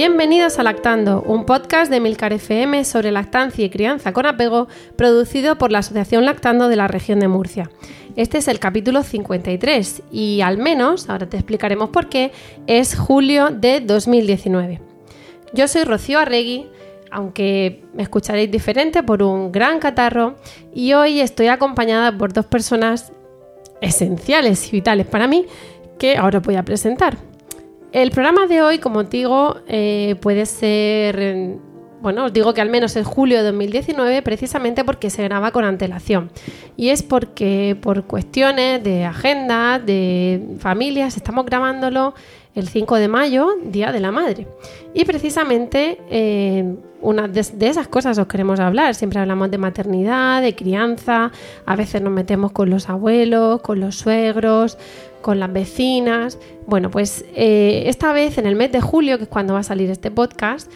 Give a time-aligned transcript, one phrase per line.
[0.00, 5.58] Bienvenidos a Lactando, un podcast de Milcar FM sobre lactancia y crianza con apego, producido
[5.58, 7.70] por la Asociación Lactando de la región de Murcia.
[8.16, 12.32] Este es el capítulo 53 y al menos, ahora te explicaremos por qué,
[12.66, 14.80] es julio de 2019.
[15.52, 16.66] Yo soy Rocío Arregui,
[17.10, 20.36] aunque me escucharéis diferente por un gran catarro
[20.72, 23.12] y hoy estoy acompañada por dos personas
[23.82, 25.44] esenciales y vitales para mí
[25.98, 27.29] que ahora voy a presentar.
[27.92, 31.56] El programa de hoy, como os digo, eh, puede ser,
[32.00, 35.64] bueno, os digo que al menos es julio de 2019, precisamente porque se graba con
[35.64, 36.30] antelación.
[36.76, 42.14] Y es porque por cuestiones de agenda, de familias, estamos grabándolo
[42.54, 44.46] el 5 de mayo, Día de la Madre.
[44.94, 48.94] Y precisamente eh, una de, de, esas cosas os queremos hablar.
[48.94, 51.32] Siempre hablamos de maternidad, de crianza,
[51.66, 54.78] a veces nos metemos con los abuelos, con los suegros,
[55.20, 56.38] con las vecinas.
[56.66, 59.64] Bueno, pues eh, esta vez en el mes de julio, que es cuando va a
[59.64, 60.70] salir este podcast,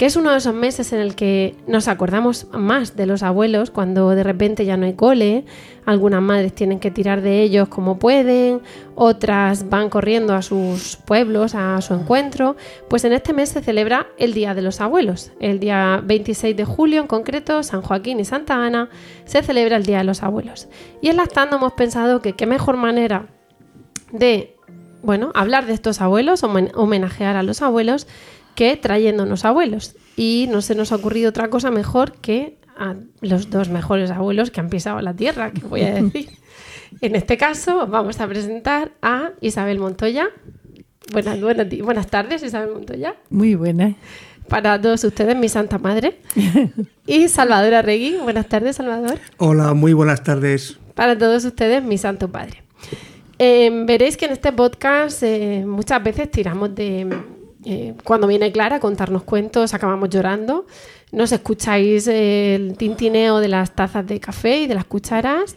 [0.00, 3.70] que es uno de esos meses en el que nos acordamos más de los abuelos,
[3.70, 5.44] cuando de repente ya no hay cole,
[5.84, 8.62] algunas madres tienen que tirar de ellos como pueden,
[8.94, 12.56] otras van corriendo a sus pueblos, a su encuentro,
[12.88, 15.32] pues en este mes se celebra el Día de los Abuelos.
[15.38, 18.88] El día 26 de julio en concreto, San Joaquín y Santa Ana,
[19.26, 20.68] se celebra el Día de los Abuelos.
[21.02, 23.26] Y en Lactando hemos pensado que qué mejor manera
[24.12, 24.56] de,
[25.02, 28.06] bueno, hablar de estos abuelos, homenajear a los abuelos,
[28.54, 29.96] que trayéndonos abuelos.
[30.16, 34.50] Y no se nos ha ocurrido otra cosa mejor que a los dos mejores abuelos
[34.50, 36.28] que han pisado la tierra, que voy a decir.
[37.00, 40.28] En este caso, vamos a presentar a Isabel Montoya.
[41.12, 43.16] Buenas, buenas, buenas tardes, Isabel Montoya.
[43.30, 43.94] Muy buenas.
[44.48, 46.18] Para todos ustedes, mi Santa Madre.
[47.06, 48.18] Y Salvador Arregui.
[48.22, 49.18] Buenas tardes, Salvador.
[49.38, 50.78] Hola, muy buenas tardes.
[50.94, 52.62] Para todos ustedes, mi Santo Padre.
[53.42, 57.08] Eh, veréis que en este podcast eh, muchas veces tiramos de...
[57.64, 60.66] Eh, cuando viene Clara a contarnos cuentos, acabamos llorando.
[61.10, 65.56] Nos escucháis el tintineo de las tazas de café y de las cucharas.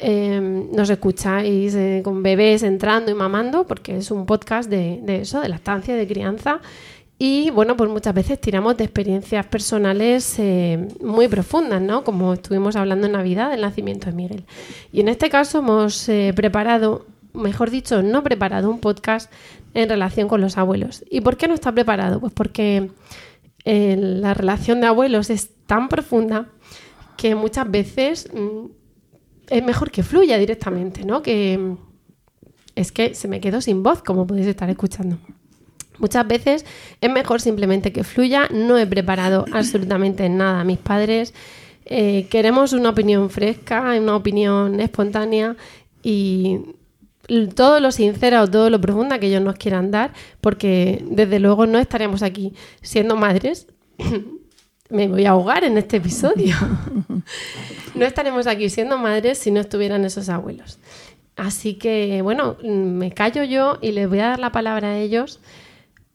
[0.00, 5.96] nos escucháis con bebés entrando y mamando, porque es un podcast de, eso, de lactancia,
[5.96, 6.60] de crianza.
[7.18, 12.02] Y bueno, pues muchas veces tiramos de experiencias personales eh, muy profundas, ¿no?
[12.02, 14.44] Como estuvimos hablando en Navidad del nacimiento de Miguel.
[14.92, 19.30] Y en este caso hemos eh, preparado mejor dicho, no preparado un podcast
[19.74, 21.04] en relación con los abuelos.
[21.10, 22.20] ¿Y por qué no está preparado?
[22.20, 22.90] Pues porque
[23.64, 26.48] eh, la relación de abuelos es tan profunda
[27.16, 28.66] que muchas veces mm,
[29.48, 31.22] es mejor que fluya directamente, ¿no?
[31.22, 31.76] Que
[32.74, 35.18] es que se me quedó sin voz, como podéis estar escuchando.
[35.98, 36.66] Muchas veces
[37.00, 38.48] es mejor simplemente que fluya.
[38.52, 40.64] No he preparado absolutamente nada.
[40.64, 41.34] Mis padres
[41.84, 45.56] eh, queremos una opinión fresca, una opinión espontánea
[46.02, 46.60] y
[47.54, 51.66] todo lo sincera o todo lo profunda que ellos nos quieran dar, porque desde luego
[51.66, 53.66] no estaremos aquí siendo madres.
[54.90, 56.54] Me voy a ahogar en este episodio.
[57.94, 60.78] no estaremos aquí siendo madres si no estuvieran esos abuelos.
[61.36, 65.40] Así que, bueno, me callo yo y les voy a dar la palabra a ellos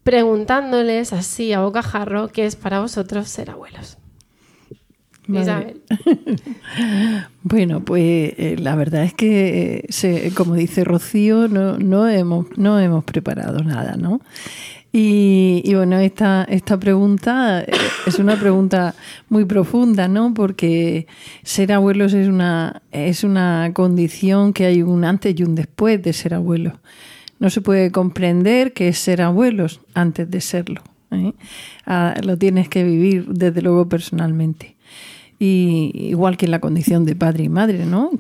[0.04, 3.98] preguntándoles así a bocajarro qué es para vosotros ser abuelos.
[7.44, 12.80] bueno, pues eh, la verdad es que, eh, como dice Rocío, no, no, hemos, no
[12.80, 14.22] hemos preparado nada, ¿no?
[14.92, 17.68] Y, bueno, esta, esta pregunta eh,
[18.08, 18.96] es una pregunta
[19.30, 20.34] muy profunda, ¿no?
[20.34, 21.06] Porque
[21.44, 26.12] ser abuelos es una, es una condición que hay un antes y un después de
[26.12, 26.74] ser abuelos.
[27.38, 30.82] No se puede comprender qué es ser abuelos antes de serlo.
[31.86, 34.79] Ah, lo tienes que vivir, desde luego, personalmente
[35.40, 38.12] y igual que en la condición de padre y madre, ¿no?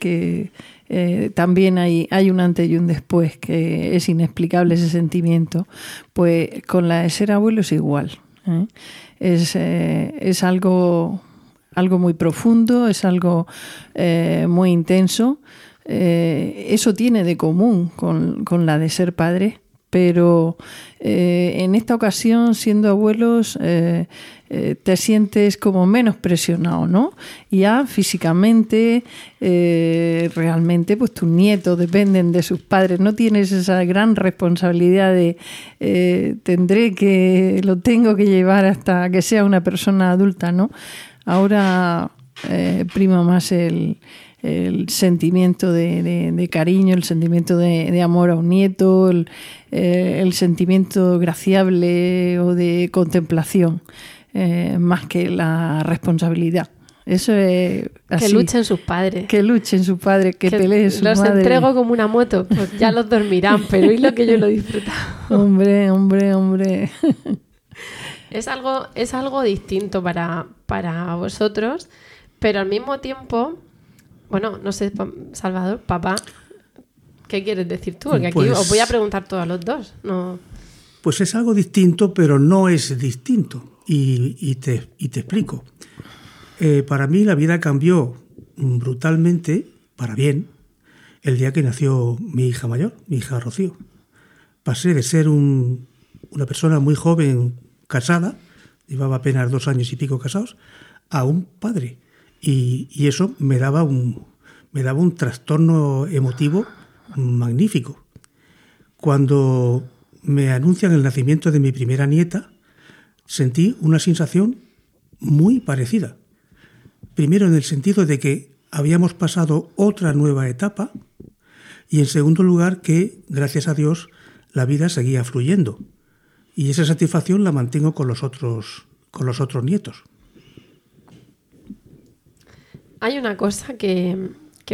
[0.00, 0.50] Que,
[0.90, 5.68] eh, también hay, hay un antes y un después, que es inexplicable ese sentimiento,
[6.14, 8.18] pues con la de ser abuelo es igual.
[8.46, 8.66] ¿eh?
[9.20, 11.20] Es, eh, es algo,
[11.74, 13.46] algo muy profundo, es algo
[14.48, 15.40] muy intenso.
[15.84, 19.60] eso tiene de común con, con la de ser padre,
[19.90, 20.56] pero
[21.00, 24.06] eh, en esta ocasión, siendo abuelos, eh,
[24.50, 27.12] eh, te sientes como menos presionado, ¿no?
[27.50, 29.04] Ya físicamente,
[29.40, 35.36] realmente, pues tus nietos dependen de sus padres, no tienes esa gran responsabilidad de
[36.42, 40.70] tendré que, lo tengo que llevar hasta que sea una persona adulta, ¿no?
[41.24, 42.10] Ahora
[42.92, 43.98] prima más el
[44.42, 52.38] el sentimiento de, cariño, el sentimiento de, amor a un nieto, eh, el, sentimiento graciable
[52.38, 53.82] o de contemplación,
[54.34, 56.70] eh, más que la responsabilidad.
[57.04, 58.26] Eso es así.
[58.26, 59.26] Que luchen sus padres.
[59.26, 63.08] Que luchen sus padres, que, peleen sus Los entrego como una moto, pues ya los
[63.08, 64.96] dormirán, pero es lo que yo lo he disfrutado.
[65.30, 66.90] hombre, hombre, hombre.
[68.30, 71.88] Es algo, es algo distinto para, para vosotros,
[72.38, 73.58] pero al mismo tiempo
[74.28, 74.92] bueno, no sé,
[75.32, 76.16] Salvador, papá,
[77.26, 78.10] ¿qué quieres decir tú?
[78.10, 79.94] Porque aquí os voy a pues preguntar todos los dos.
[80.02, 80.38] No...
[81.02, 83.78] Pues es algo distinto, pero no es distinto.
[83.86, 85.64] Y, te, explico.
[86.60, 88.16] Eh, para mí la vida cambió
[88.56, 90.48] brutalmente, para bien,
[91.22, 93.76] el día que nació mi hija mayor, mi hija Rocío.
[94.62, 97.54] Pasé de ser una persona muy joven,
[97.86, 98.36] casada,
[98.86, 100.58] llevaba apenas dos años y pico casados,
[101.08, 101.98] a un padre
[102.40, 104.26] y, eso me daba, un,
[104.72, 106.66] me daba un trastorno emotivo
[107.16, 108.04] magnífico.
[108.96, 109.88] Cuando
[110.22, 112.50] me anuncian el nacimiento de mi primera nieta,
[113.26, 114.56] sentí una sensación
[115.20, 116.16] muy parecida.
[117.14, 120.92] Primero en el sentido de que habíamos pasado otra nueva etapa
[121.88, 124.08] y en segundo lugar que, gracias a Dios,
[124.52, 125.78] la vida seguía fluyendo.
[126.54, 130.04] Y esa satisfacción la mantengo con los otros, con los otros nietos.
[133.00, 134.16] Hay una cosa que,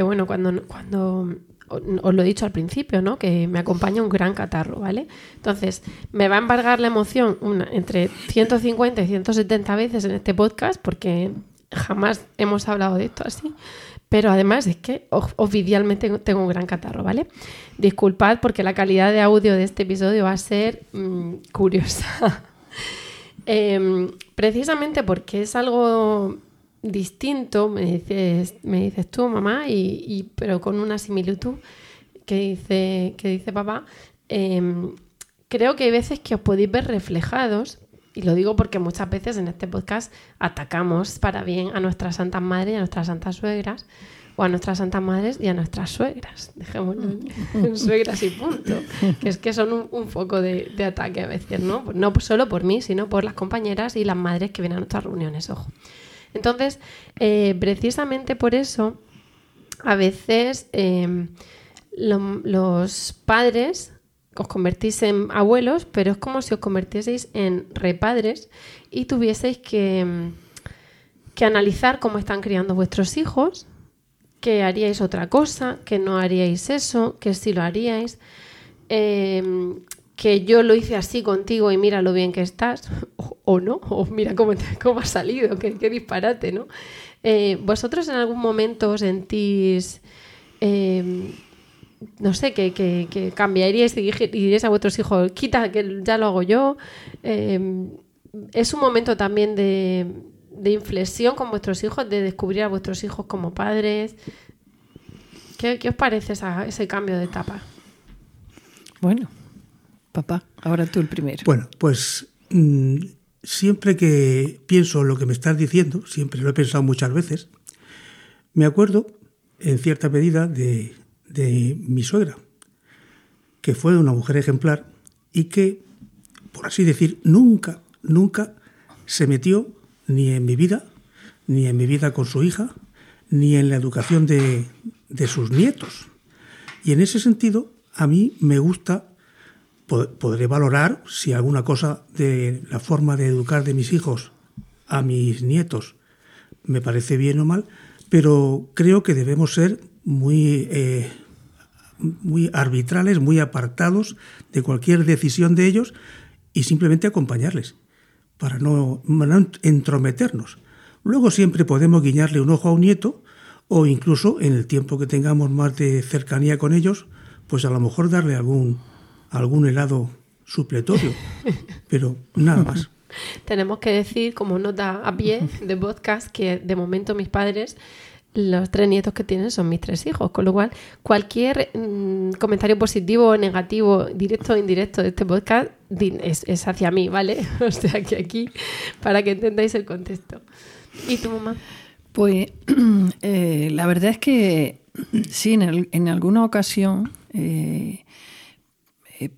[0.03, 1.37] bueno, cuando, cuando
[1.69, 3.19] os lo he dicho al principio, ¿no?
[3.19, 5.09] Que me acompaña un gran catarro, ¿vale?
[5.37, 5.83] Entonces,
[6.13, 7.39] me va a embargar la emoción
[7.73, 11.31] entre 150 y 170 veces en este podcast, porque
[11.73, 13.55] jamás hemos hablado de esto así.
[14.09, 17.27] Pero además es que oficialmente tengo un gran catarro, ¿vale?
[17.79, 22.43] Disculpad porque la calidad de audio de este episodio va a ser mm, curiosa.
[23.47, 26.39] Em, precisamente porque es algo
[26.85, 31.55] distinto, me dices, me dices tú, mamá, y, pero con una similitud
[32.27, 33.87] que dice, que dice papá.
[34.29, 34.95] Em,
[35.49, 37.79] creo que hay veces que os podéis ver reflejados,
[38.15, 42.43] y lo digo porque muchas veces en este podcast atacamos para bien a nuestras santas
[42.43, 43.87] madres y a nuestras santas suegras,
[44.37, 46.53] o a nuestras santas madres y a nuestras suegras.
[46.55, 47.19] Dejémoslo
[47.55, 48.75] en suegras y punto.
[49.21, 51.85] Que es que son un, foco de, de, ataque a veces, ¿no?
[51.95, 55.05] No solo por mí, sino por las compañeras y las madres que vienen a nuestras
[55.05, 55.71] reuniones, ojo.
[56.35, 56.81] Entonces,
[57.21, 59.01] eh, precisamente por eso,
[59.83, 61.29] a veces em,
[61.97, 63.93] los padres
[64.37, 68.49] os convertís en abuelos, pero es como si os convirtieseis en repadres
[68.91, 70.33] y tuvieseis que, em,
[71.35, 73.67] que analizar cómo están criando vuestros hijos,
[74.41, 78.19] que haríais otra cosa, que no haríais eso, que sí lo haríais.
[78.89, 79.81] Em,
[80.17, 82.89] que yo lo hice así contigo y mira lo bien que estás,
[83.45, 84.53] o, no, o mira cómo,
[84.83, 86.69] cómo ha salido, qué, disparate, ¿no?
[87.23, 90.03] Eh, ¿Vosotros en algún momento sentís,
[90.61, 91.33] em,
[92.21, 96.77] no sé, que, cambiaríais y diríais a vuestros hijos, quita, que ya lo hago yo?
[97.23, 97.91] Em,
[98.53, 100.07] ¿Es un momento también de,
[100.65, 104.17] inflexión con vuestros hijos, de descubrir a vuestros hijos como padres?
[105.57, 107.63] ¿Qué, os parece ese cambio de etapa?
[109.01, 109.29] Bueno,
[110.15, 111.43] Papá, ahora tú el primero.
[111.45, 112.99] Bueno, pues mm,
[113.43, 117.49] siempre que pienso lo que me estás diciendo, siempre lo he pensado muchas veces,
[118.53, 119.09] me acuerdo
[119.59, 120.95] en cierta medida de,
[121.29, 122.39] de mi suegra,
[123.61, 124.87] que fue una mujer ejemplar
[125.33, 125.83] y que,
[126.53, 128.55] por así decir, nunca, nunca
[129.07, 129.67] se metió
[130.07, 130.85] ni en mi vida,
[131.49, 132.73] ni en mi vida con su hija,
[133.31, 134.65] ni en la educación de,
[135.09, 136.07] de sus nietos.
[136.85, 139.09] Y en ese sentido, a mí me gusta
[139.87, 144.33] podré valorar si alguna cosa de la forma de educar de mis hijos
[144.87, 145.97] a mis nietos
[146.65, 147.67] me parece bien o mal,
[148.09, 151.11] pero creo que debemos ser muy, eh,
[151.99, 154.17] muy arbitrales, muy apartados
[154.53, 155.95] de cualquier decisión de ellos
[156.53, 157.77] y simplemente acompañarles
[158.39, 160.59] para no, no entrometernos.
[161.03, 163.23] Luego siempre podemos guiñarle un ojo a un nieto
[163.69, 167.07] o incluso en el tiempo que tengamos más de cercanía con ellos,
[167.47, 168.79] pues a lo mejor darle algún
[169.35, 170.11] algún helado
[170.45, 171.13] supletorio,
[171.89, 172.91] pero nada más.
[173.45, 177.77] Tenemos que decir, como nota a pie de podcast, que de momento mis padres
[178.35, 180.71] los tres nietos que tienen son mis tres hijos, con lo cual
[181.03, 187.09] cualquier mm, comentario positivo o negativo, directo o indirecto de este podcast es, hacia mí,
[187.09, 187.47] ¿vale?
[187.61, 188.51] O sea que aquí,
[189.01, 190.43] para que entendáis el contexto.
[191.09, 191.55] ¿Y tu mamá?
[192.13, 192.53] Pues
[193.23, 194.81] eh, la verdad es que
[195.29, 198.04] sí, en, alguna ocasión eh,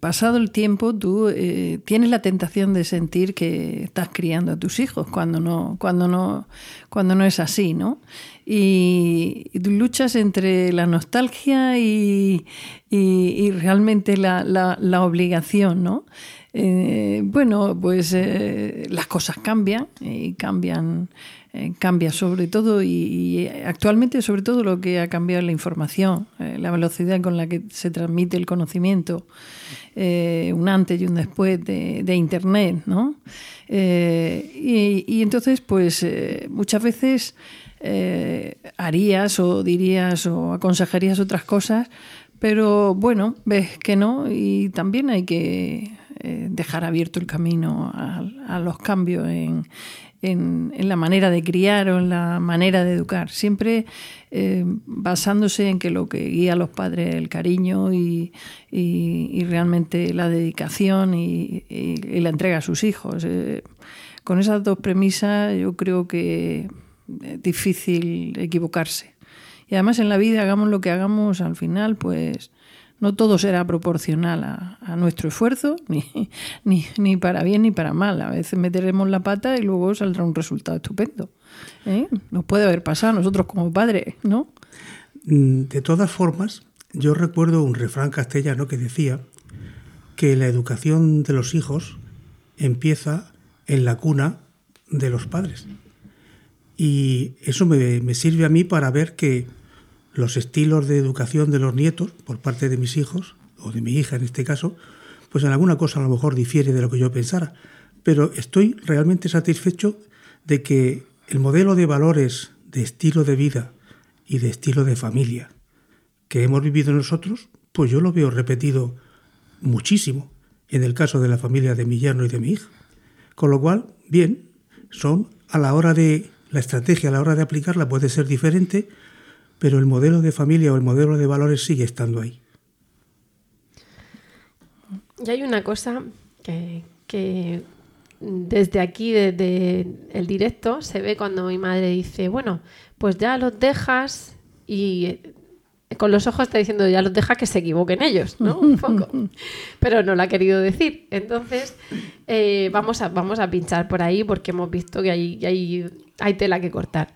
[0.00, 4.80] pasado el tiempo, tú eh, tienes la tentación de sentir que estás criando a tus
[4.80, 6.48] hijos cuando no, cuando no,
[6.88, 7.98] cuando no es así, ¿no?
[8.44, 12.44] Y, luchas entre la nostalgia y,
[12.90, 16.06] realmente la, obligación, ¿no?
[16.52, 18.16] Eh, bueno, pues
[18.88, 21.45] las cosas cambian y cambian eh,
[21.78, 26.56] cambia sobre todo y, actualmente sobre todo lo que ha cambiado es la información, eh,
[26.58, 29.26] la velocidad con la que se transmite el conocimiento,
[29.94, 33.14] eh, un antes y un después de, Internet, ¿no?
[33.68, 36.06] Y, entonces, pues
[36.48, 37.34] muchas veces
[38.76, 41.88] harías o dirías o aconsejarías otras cosas,
[42.38, 48.78] pero bueno, ves que no y también hay que dejar abierto el camino a los
[48.78, 49.66] cambios en,
[50.22, 53.86] en, la manera de criar o en la manera de educar, siempre
[54.30, 58.32] eh, basándose en que lo que guía a los padres es el cariño y,
[58.70, 61.64] realmente la dedicación y,
[62.20, 63.24] la entrega a sus hijos.
[63.26, 63.62] Eh,
[64.24, 66.68] con esas dos premisas yo creo que
[67.22, 69.14] es difícil equivocarse.
[69.68, 72.50] Y además en la vida, hagamos lo que hagamos, al final, pues
[73.00, 75.76] no todo será proporcional a, nuestro esfuerzo,
[76.64, 78.20] ni, ni, para bien ni para mal.
[78.22, 81.30] A veces meteremos la pata y luego saldrá un resultado estupendo.
[81.84, 82.08] ¿eh?
[82.30, 84.48] Nos puede haber pasado a nosotros como padres, ¿no?
[85.24, 86.62] Mm, de todas formas,
[86.92, 89.20] yo recuerdo un refrán castellano que decía
[90.16, 91.98] que la educación de los hijos
[92.56, 93.32] empieza
[93.66, 94.38] en la cuna
[94.90, 95.66] de los padres.
[96.78, 99.46] Y eso me sirve a mí para ver que
[100.16, 103.92] los estilos de educación de los nietos por parte de mis hijos, o de mi
[103.92, 104.76] hija en este caso,
[105.30, 107.54] pues en alguna cosa a lo mejor difiere de lo que yo pensara.
[108.02, 109.98] Pero estoy realmente satisfecho
[110.44, 113.72] de que el modelo de valores, de estilo de vida
[114.26, 115.50] y de estilo de familia
[116.28, 118.96] que hemos vivido nosotros, pues yo lo veo repetido
[119.60, 120.30] muchísimo
[120.68, 122.68] en el caso de la familia de mi yerno y de mi hija.
[123.34, 124.48] Con lo cual, bien,
[124.90, 128.88] son a la hora de la estrategia, a la hora de aplicarla puede ser diferente,
[129.58, 132.40] pero el modelo de familia o el modelo de valores sigue estando ahí.
[135.24, 136.02] Y hay una cosa
[136.42, 137.62] que,
[138.20, 142.60] desde aquí, desde el directo, se ve cuando mi madre dice, bueno,
[142.98, 144.36] pues ya los dejas
[144.66, 145.20] y
[145.96, 148.58] con los ojos está diciendo, ya los dejas que se equivoquen ellos, ¿no?
[148.58, 149.08] Un poco.
[149.80, 151.06] Pero no lo ha querido decir.
[151.10, 151.76] Entonces,
[152.26, 156.34] eh, vamos, a, vamos a pinchar por ahí porque hemos visto que hay, hay, hay
[156.34, 157.14] tela que cortar.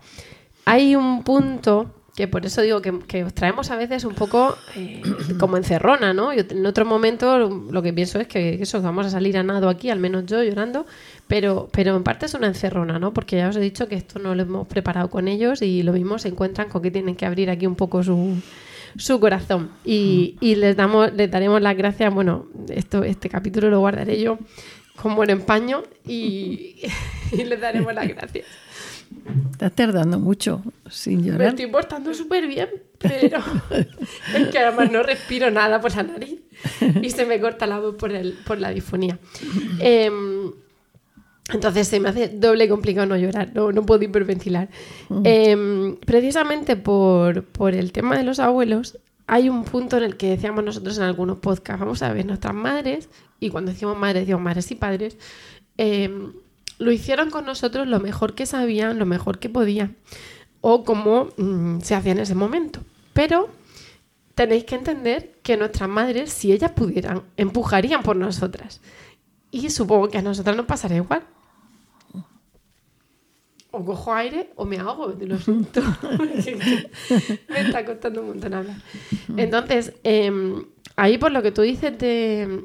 [0.65, 5.01] Hay un punto que por eso digo que, os traemos a veces un poco eh,
[5.39, 6.35] como encerrona, ¿no?
[6.35, 9.71] Yo, en otro momento lo que pienso es que eso, vamos a salir a nado
[9.71, 10.85] aquí, al menos yo llorando,
[11.27, 13.15] pero, pero en parte es una encerrona, ¿no?
[13.15, 15.95] Porque ya os he dicho que esto no lo hemos preparado con ellos y lo
[15.95, 18.37] mismo se encuentran con que tienen que abrir aquí un poco su,
[18.99, 19.71] su corazón.
[19.83, 24.39] Y, y, les, damos, les daremos las gracias, bueno, esto, este capítulo lo guardaré yo
[25.01, 26.83] con buen empaño y,
[27.33, 28.45] y les daremos las gracias.
[29.53, 31.39] Estás tardando mucho sin llorar.
[31.39, 33.39] Me estoy portando súper bien, pero
[34.37, 36.41] es que además no respiro nada por la nariz
[37.03, 39.19] y se me corta la voz por, el, por la difonía.
[39.79, 40.53] Em,
[41.53, 44.69] entonces se me hace doble complicado no llorar, no, no puedo hiperventilar.
[45.25, 50.31] Em, precisamente por, por el tema de los abuelos, hay un punto en el que
[50.31, 54.43] decíamos nosotros en algunos podcasts, vamos a ver, nuestras madres, y cuando decimos madres, decimos
[54.43, 55.19] madres y padres,
[55.79, 56.11] eh,
[56.81, 59.97] lo hicieron con nosotros lo mejor que sabían, lo mejor que podían,
[60.63, 62.81] o como mm, se hacía en ese momento.
[63.13, 63.51] Pero
[64.35, 68.81] tenéis que entender que nuestras madres, si ellas pudieran, empujarían por nosotras.
[69.51, 71.23] Y supongo que a nosotras nos pasará igual.
[73.73, 75.83] O cojo aire o me ahogo, te lo siento.
[77.49, 78.77] me está costando un montón hablar.
[79.37, 80.65] Entonces, em,
[80.97, 82.65] ahí por lo que tú dices de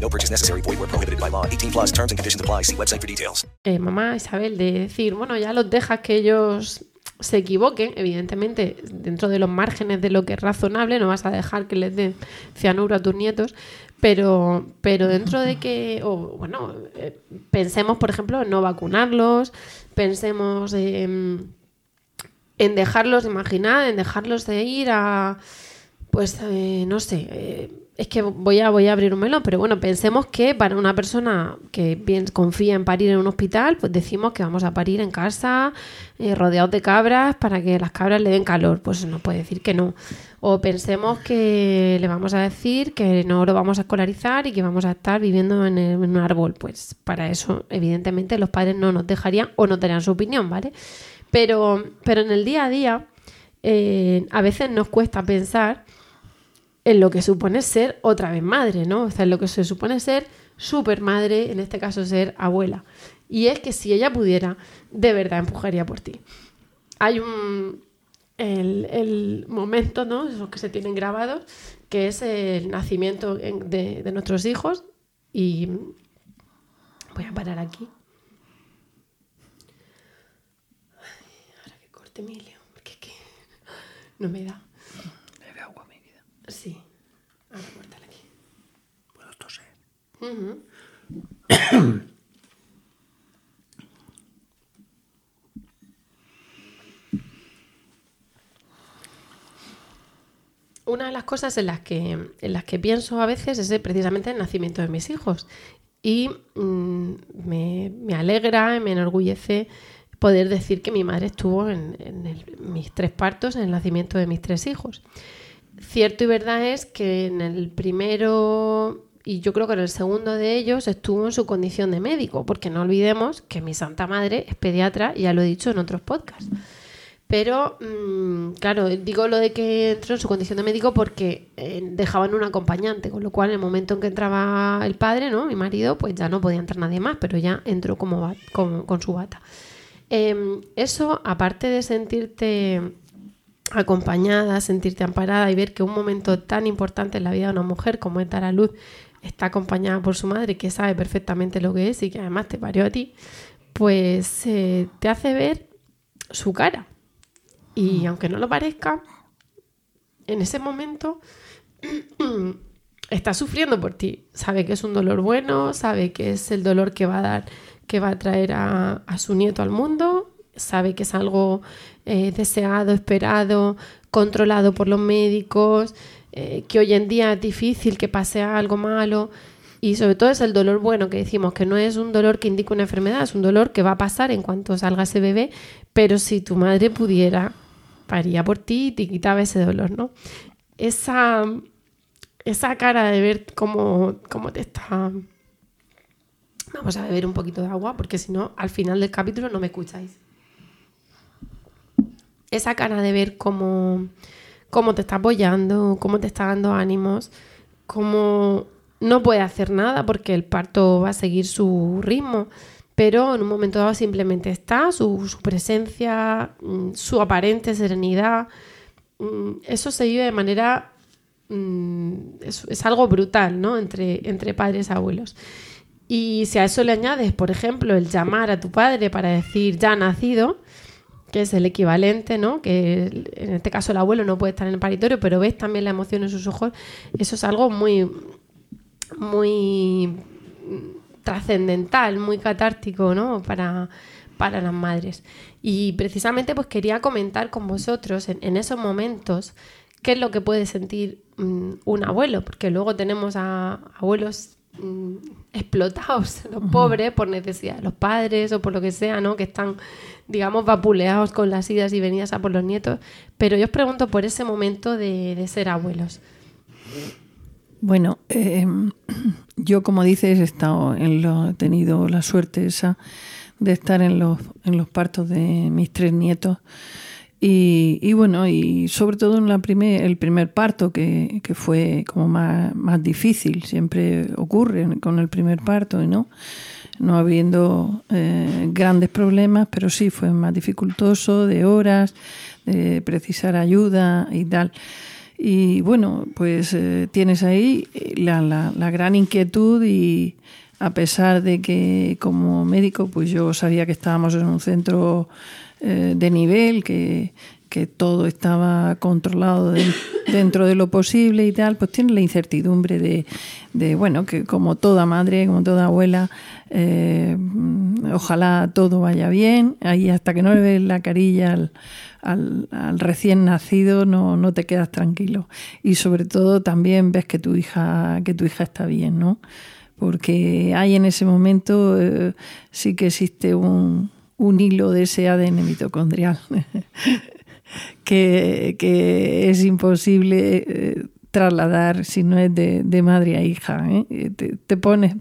[0.00, 0.60] No purchase necessary.
[0.62, 1.44] Void where prohibited by law.
[1.46, 2.62] 18 plus terms and conditions apply.
[2.62, 3.46] See website for details.
[3.64, 6.84] eh, mamá Isabel de decir, bueno, ya los dejas que ellos
[7.18, 11.30] se equivoquen, evidentemente, dentro de los márgenes de lo que es razonable, no vas a
[11.30, 12.14] dejar que les den
[12.54, 13.54] cianuro a tus nietos,
[14.02, 17.18] pero, pero dentro de que, o, bueno, eh,
[17.50, 19.54] pensemos, por ejemplo, en no vacunarlos,
[19.94, 21.54] pensemos en,
[22.58, 25.38] en dejarlos, imaginar, en dejarlos de ir a,
[26.10, 29.58] pues, eh, no sé, eh, es que voy a, voy a abrir un melón, pero
[29.58, 33.90] bueno, pensemos que para una persona que bien confía en parir en un hospital, pues
[33.90, 35.72] decimos que vamos a parir en casa,
[36.18, 38.82] eh, rodeados de cabras, para que las cabras le den calor.
[38.82, 39.94] Pues no puede decir que no.
[40.40, 44.62] O pensemos que le vamos a decir que no lo vamos a escolarizar y que
[44.62, 46.52] vamos a estar viviendo en, un árbol.
[46.52, 50.72] Pues para eso, evidentemente, los padres no nos dejarían o no darían su opinión, ¿vale?
[51.30, 53.06] Pero, pero en el día a día,
[53.62, 55.85] eh, a veces nos cuesta pensar
[56.86, 59.02] en lo que supone ser otra vez madre, ¿no?
[59.04, 60.26] O sea, en lo que se supone ser
[60.56, 62.84] super madre, en este caso ser abuela.
[63.28, 64.56] Y es que si ella pudiera,
[64.92, 66.20] de verdad empujaría por ti.
[67.00, 67.84] Hay un.
[68.38, 70.28] El, el momento, ¿no?
[70.28, 71.42] Esos que se tienen grabados,
[71.88, 74.84] que es el nacimiento en- de, de nuestros hijos.
[75.32, 75.66] Y
[77.14, 77.88] voy a parar aquí.
[81.64, 83.12] Ahora que corte Emilio, porque es que
[84.18, 84.60] no me da.
[85.40, 86.22] Bebe agua, mi vida.
[86.48, 86.76] Sí.
[87.50, 88.20] Ahora córtala aquí.
[89.14, 89.64] Puedo toser.
[100.84, 104.30] Una de las cosas en las que, en las que pienso a veces es precisamente
[104.30, 105.46] el nacimiento de mis hijos.
[106.02, 109.68] Y mm, me, me alegra, me enorgullece
[110.18, 111.96] poder decir que mi madre estuvo en,
[112.58, 115.02] mis tres partos, en el nacimiento de mis tres hijos.
[115.80, 120.34] Cierto y verdad es que en el primero y yo creo que en el segundo
[120.36, 124.46] de ellos estuvo en su condición de médico, porque no olvidemos que mi santa madre
[124.48, 126.48] es pediatra, ya lo he dicho en otros podcasts.
[127.26, 131.82] Pero, mm, claro, digo lo de que entró en su condición de médico porque eh,
[131.82, 135.44] dejaban un acompañante, con lo cual en el momento en que entraba el padre, ¿no?
[135.46, 139.02] Mi marido, pues ya no podía entrar nadie más, pero ya entró como con, con
[139.02, 139.42] su bata.
[140.08, 142.80] Em, eso, aparte de sentirte
[143.72, 147.62] acompañada, sentirte amparada y ver que un momento tan importante en la vida de una
[147.62, 148.70] mujer como es dar a luz
[149.26, 152.58] está acompañada por su madre que sabe perfectamente lo que es y que además te
[152.58, 153.14] parió a ti,
[153.72, 155.68] pues eh, te hace ver
[156.30, 156.86] su cara.
[157.74, 159.02] Y aunque no lo parezca,
[160.26, 161.20] en ese momento
[163.10, 164.28] está sufriendo por ti.
[164.32, 167.44] Sabe que es un dolor bueno, sabe que es el dolor que va a dar,
[167.86, 171.62] que va a traer a, a su nieto al mundo, sabe que es algo
[172.04, 173.76] eh, deseado, esperado,
[174.10, 175.94] controlado por los médicos,
[176.38, 179.30] eh, que hoy en día es difícil que pase algo malo.
[179.80, 182.48] Y sobre todo es el dolor bueno que decimos, que no es un dolor que
[182.48, 185.50] indica una enfermedad, es un dolor que va a pasar en cuanto salga ese bebé,
[185.92, 187.52] pero si tu madre pudiera,
[188.06, 190.10] paría por ti y te quitaba ese dolor, ¿no?
[190.76, 191.44] Esa,
[192.44, 195.12] esa cara de ver cómo, cómo te está...
[196.74, 199.60] Vamos a beber un poquito de agua porque si no, al final del capítulo no
[199.60, 200.18] me escucháis.
[202.50, 204.08] Esa cara de ver cómo,
[204.76, 207.30] cómo te está apoyando, cómo te está dando ánimos,
[207.86, 208.66] cómo
[209.00, 212.48] no puede hacer nada porque el parto va a seguir su ritmo,
[212.94, 218.48] pero en un momento dado simplemente está, su, presencia, mm, su aparente serenidad,
[219.18, 220.92] mm, eso se vive de manera,
[221.48, 222.12] mm,
[222.42, 223.78] es, es algo brutal, ¿no?
[223.78, 225.36] Entre, entre padres y abuelos.
[226.06, 229.78] Y si a eso le añades, por ejemplo, el llamar a tu padre para decir
[229.78, 230.58] ya nacido,
[231.30, 232.62] que es el equivalente, ¿no?
[232.62, 235.84] Que en este caso el abuelo no puede estar en el paritorio, pero ves también
[235.84, 236.72] la emoción en sus ojos,
[237.18, 238.10] eso es algo muy,
[239.18, 240.16] muy
[241.24, 243.42] trascendental, muy catártico, ¿no?
[243.42, 243.88] Para,
[244.36, 245.24] para las madres.
[245.62, 249.54] Y precisamente pues quería comentar con vosotros en, en esos momentos
[250.02, 255.16] qué es lo que puede sentir mm, un abuelo, porque luego tenemos a abuelos mm,
[255.52, 259.34] explotados, los pobres, por necesidad de los padres o por lo que sea, ¿no?
[259.34, 259.76] Que están,
[260.28, 263.00] digamos, vapuleados con las idas y venidas a por los nietos.
[263.38, 266.20] Pero yo os pregunto por ese momento de, de ser abuelos.
[267.80, 268.66] Bueno, eh,
[269.56, 272.98] yo como dices he estado en lo, he tenido la suerte esa
[273.58, 276.58] de estar en los, en los partos de mis tres nietos
[277.40, 282.04] y, y bueno, y sobre todo en la primer, el primer parto que, que fue
[282.06, 286.28] como más, más difícil, siempre ocurre con el primer parto, ¿no?
[286.98, 292.14] No habiendo eh, grandes problemas, pero sí fue más dificultoso, de horas,
[292.64, 294.72] de precisar ayuda y tal.
[295.38, 300.34] Y bueno, pues eh, tienes ahí la, la, la, gran inquietud y
[300.78, 305.28] a pesar de que como médico, pues yo sabía que estábamos en un centro
[305.80, 307.32] eh, de nivel, que,
[307.76, 309.84] que todo estaba controlado de,
[310.32, 313.26] dentro de lo posible y tal, pues tiene la incertidumbre
[313.74, 316.30] de, bueno, que como toda madre, como toda abuela,
[316.70, 317.36] eh,
[318.14, 321.70] ojalá todo vaya bien, ahí hasta que no le ves la carilla
[322.22, 325.46] al, recién nacido no, no te quedas tranquilo.
[325.82, 329.38] Y sobre todo también ves que tu hija, que tu hija está bien, ¿no?
[329.98, 332.32] Porque hay en ese momento eh,
[332.70, 336.38] sí que existe un, un hilo de ese ADN mitocondrial
[338.04, 343.86] que, que, es imposible eh, trasladar si no es de, de madre a hija.
[343.90, 344.30] ¿eh?
[344.34, 345.16] Te, te, pones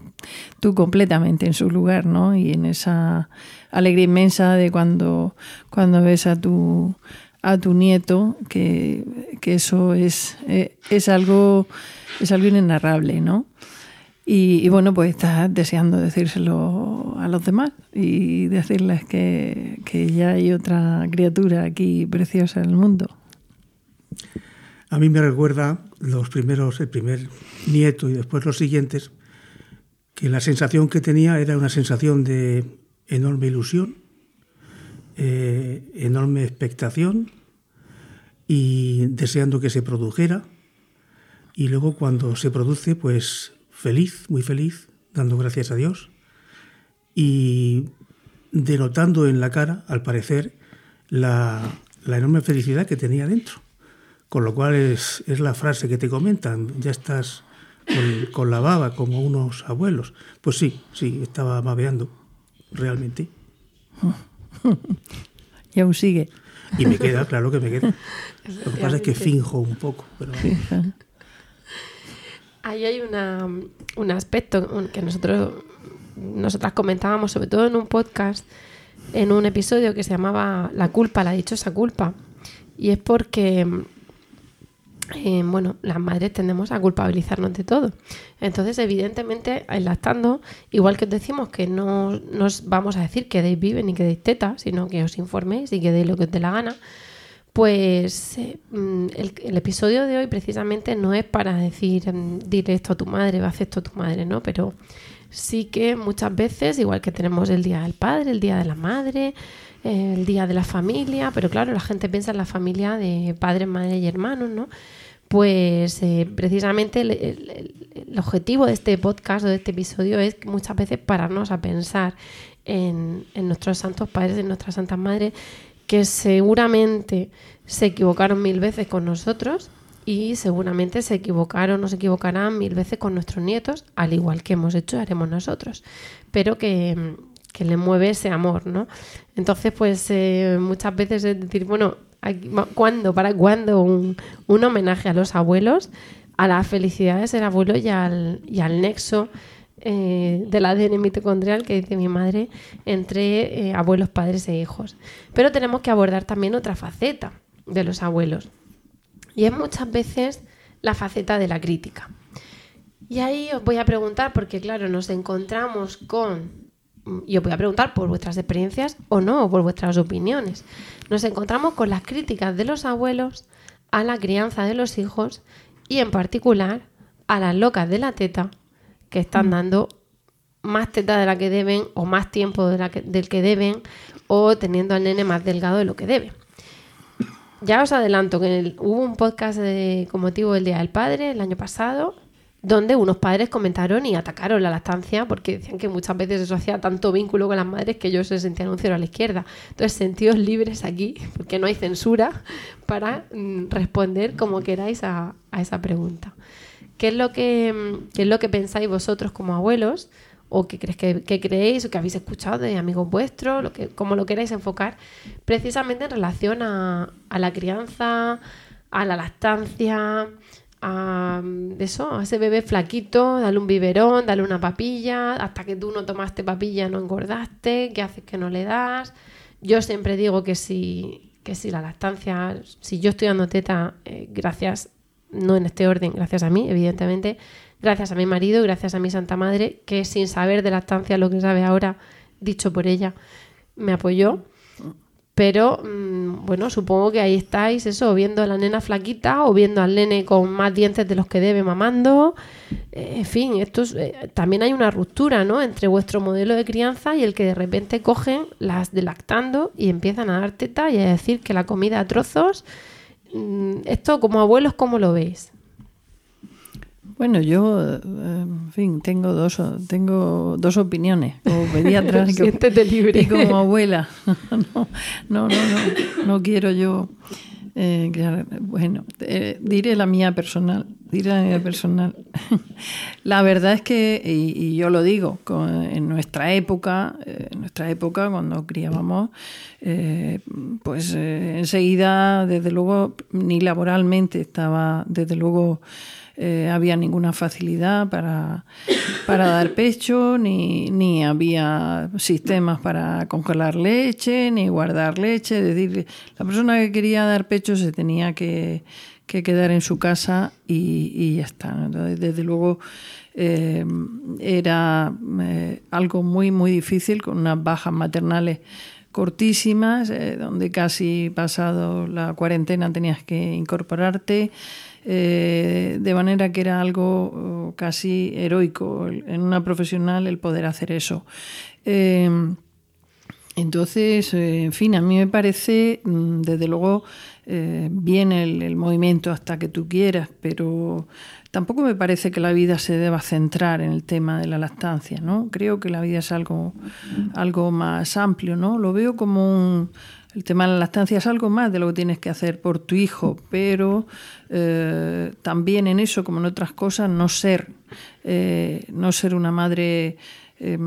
[0.60, 2.36] tú completamente en su lugar, ¿no?
[2.36, 3.30] Y en esa
[3.72, 5.36] alegría inmensa de cuando,
[5.70, 6.96] cuando ves a tu,
[7.42, 9.04] a tu nieto, que,
[9.42, 11.68] que eso es, eh, es, algo,
[12.20, 13.46] es algo inenarrable, ¿no?
[14.28, 20.52] Y, bueno, pues estás deseando decírselo a los demás y decirles que, que, ya hay
[20.52, 23.08] otra criatura aquí preciosa en el mundo.
[24.90, 27.28] A mí me recuerda los primeros, el primer
[27.68, 29.12] nieto y después los siguientes,
[30.16, 32.66] que la sensación que tenía era una sensación de
[33.08, 33.98] enorme ilusión,
[35.18, 37.32] eh, enorme expectación
[38.48, 40.44] y deseando que se produjera.
[41.56, 46.10] Y luego cuando se produce, pues feliz, muy feliz, dando gracias a Dios
[47.14, 47.90] y
[48.52, 50.54] denotando en la cara, al parecer,
[51.10, 51.62] la,
[52.06, 53.62] la enorme felicidad que tenía dentro.
[54.30, 57.44] Con lo cual es, es la frase que te comentan, ya estás
[57.86, 60.14] con, con, la baba como unos abuelos.
[60.42, 62.10] Pues sí, sí, estaba babeando,
[62.72, 63.30] realmente.
[65.76, 66.30] Y aún sigue.
[66.78, 67.94] Y me queda, claro que me queda.
[68.66, 70.06] Lo que pasa es que finjo un poco.
[70.18, 70.32] Pero...
[72.66, 73.48] Ahí hay una,
[73.96, 75.54] un aspecto que nosotros
[76.16, 78.44] nosotras comentábamos, sobre todo en un podcast,
[79.14, 82.16] en un episodio que se llamaba La culpa, la dichosa culpa.
[82.76, 83.68] Y es porque,
[85.14, 87.92] eh, bueno, las madres tendemos a culpabilizarnos de todo.
[88.42, 93.60] Entonces, evidentemente, lactando, igual que os decimos que no nos vamos a decir que deis
[93.60, 96.32] vive ni que deis teta, sino que os informéis y que deis lo que os
[96.32, 96.76] dé la gana,
[97.56, 102.04] pues eh, el, el, episodio de hoy precisamente no es para decir,
[102.46, 104.44] dile esto a tu madre, a hacer esto a tu madre, ¿no?
[104.44, 104.74] Pero
[105.30, 108.76] sí que muchas veces, igual que tenemos el Día del Padre, el Día de la
[108.76, 109.36] Madre,
[109.86, 113.34] eh, el Día de la Familia, pero claro, la gente piensa en la familia de
[113.40, 114.68] padres, madre y hermanos, ¿no?
[115.30, 120.98] Pues eh, precisamente el, objetivo de este podcast o de este episodio es muchas veces
[121.00, 122.16] pararnos a pensar
[122.66, 125.32] en, en nuestros santos padres, en nuestras santas madres,
[125.88, 127.30] que seguramente
[127.66, 129.70] se equivocaron mil veces con nosotros
[130.06, 134.54] y seguramente se equivocaron o se equivocarán mil veces con nuestros nietos, al igual que
[134.54, 135.84] hemos hecho haremos nosotros,
[136.32, 137.16] pero que,
[137.52, 138.88] que le mueve ese amor, ¿no?
[139.36, 141.98] Entonces, pues eh, muchas veces es decir, bueno,
[142.76, 144.16] ¿cuándo, para cuándo un,
[144.48, 145.90] un, homenaje a los abuelos,
[146.38, 149.30] a la felicidad de ser abuelo y al, y al nexo
[149.78, 152.50] eh, del ADN mitocondrial que dice mi madre
[152.86, 154.96] entre eh, abuelos, padres e hijos.
[155.34, 157.34] Pero tenemos que abordar también otra faceta
[157.66, 158.50] de los abuelos.
[159.36, 160.42] Y es muchas veces
[160.82, 162.10] la faceta de la crítica.
[163.10, 166.72] Y ahí os voy a preguntar, porque claro, nos encontramos con,
[167.28, 170.64] y os voy a preguntar por vuestras experiencias o no, por vuestras opiniones,
[171.10, 173.46] nos encontramos con las críticas de los abuelos
[173.92, 175.44] a la crianza de los hijos
[175.88, 176.88] y en particular
[177.28, 178.52] a las locas de la teta
[179.10, 179.90] que están dando
[180.62, 183.82] más teta de la que deben o más tiempo de la que, del que deben
[184.28, 186.32] o teniendo al nene más delgado de lo que debe.
[187.62, 191.32] Ya os adelanto que el, hubo un podcast de, con motivo del Día del Padre
[191.32, 192.16] el año pasado
[192.66, 196.82] donde unos padres comentaron y atacaron la lactancia porque decían que muchas veces eso hacía
[196.82, 199.46] tanto vínculo con las madres que ellos se sentían un cero a la izquierda.
[199.70, 202.42] Entonces, sentidos libres aquí, porque no hay censura,
[202.88, 206.34] para mm, responder como queráis a, a esa pregunta.
[206.98, 210.10] ¿Qué es lo que, qué es lo que pensáis vosotros como abuelos?
[210.50, 213.64] ¿O qué crees que, que, creéis o que habéis escuchado de amigos vuestros?
[213.64, 214.98] Lo que, como lo queráis enfocar,
[215.44, 218.40] precisamente en relación a, a la crianza,
[218.92, 220.30] a la lactancia,
[220.82, 221.42] a,
[221.80, 226.06] eso, a ese bebé flaquito, dale un biberón, dale una papilla, hasta que tú no
[226.06, 229.14] tomaste papilla no engordaste, ¿qué haces que no le das?
[229.62, 234.28] Yo siempre digo que si, que si la lactancia, si yo estoy dando teta, eh,
[234.32, 234.90] gracias,
[235.36, 237.38] no en este orden, gracias a mí, evidentemente,
[237.82, 241.30] gracias a mi marido, gracias a mi Santa Madre, que sin saber de lactancia lo
[241.30, 241.98] que sabe ahora,
[242.40, 243.14] dicho por ella,
[243.76, 244.44] me apoyó.
[245.36, 249.82] Pero mm, bueno, supongo que ahí estáis, eso, viendo a la nena flaquita o viendo
[249.82, 252.36] al nene con más dientes de los que debe mamando.
[252.94, 255.62] Eh, en fin, esto es, eh, también hay una ruptura, ¿no?
[255.62, 259.90] Entre vuestro modelo de crianza y el que de repente cogen las de lactando y
[259.90, 262.64] empiezan a dar teta y a decir que la comida a trozos.
[263.36, 265.52] Mm, esto como abuelos, ¿cómo lo veis?
[267.18, 273.22] Bueno, yo, eh, en fin, tengo dos, tengo dos opiniones, como pediatra y, como, libre.
[273.22, 274.08] y como abuela.
[274.52, 274.88] no,
[275.30, 277.10] no, no, no, no quiero yo
[277.76, 278.10] eh,
[278.62, 280.86] bueno, eh, diré la mía personal,
[281.24, 282.16] la mía personal.
[283.24, 287.60] la verdad es que, y, y yo lo digo, con- en nuestra época, eh, en
[287.62, 289.30] nuestra época cuando criábamos,
[289.82, 290.40] eh,
[290.84, 295.82] pues eh, enseguida, desde luego, ni laboralmente estaba, desde luego,
[296.38, 298.66] eh, había ninguna facilidad para,
[299.26, 305.60] para dar pecho, ni, ni había sistemas para congelar leche, ni guardar leche.
[305.60, 306.06] Es decir,
[306.38, 308.84] la persona que quería dar pecho se tenía que,
[309.26, 311.76] que quedar en su casa y, ya está.
[311.86, 312.80] Entonces, desde luego,
[313.34, 313.86] eh,
[314.40, 318.60] era eh, algo muy, muy difícil, con unas bajas maternales
[319.12, 324.52] cortísimas, eh, donde casi pasado la cuarentena tenías que incorporarte,
[325.06, 331.26] de manera que era algo oh, casi heroico en una profesional el poder hacer eso.
[333.56, 337.04] Entonces, en fin, a mí me parece, mm, desde luego,
[337.46, 341.08] eh, bien el, movimiento hasta que tú quieras, pero
[341.52, 345.20] tampoco me parece que la vida se deba centrar en el tema de la lactancia,
[345.22, 345.50] ¿no?
[345.52, 346.74] Creo que la vida es algo,
[347.34, 348.78] algo más amplio, ¿no?
[348.78, 349.92] Lo veo como un...
[350.34, 352.78] El tema de la lactancia es algo más de lo que tienes que hacer por
[352.80, 354.06] tu hijo, pero
[354.50, 357.70] eh, también en eso, como en otras cosas, no ser,
[358.26, 360.18] eh, no ser una madre
[360.58, 360.78] eh,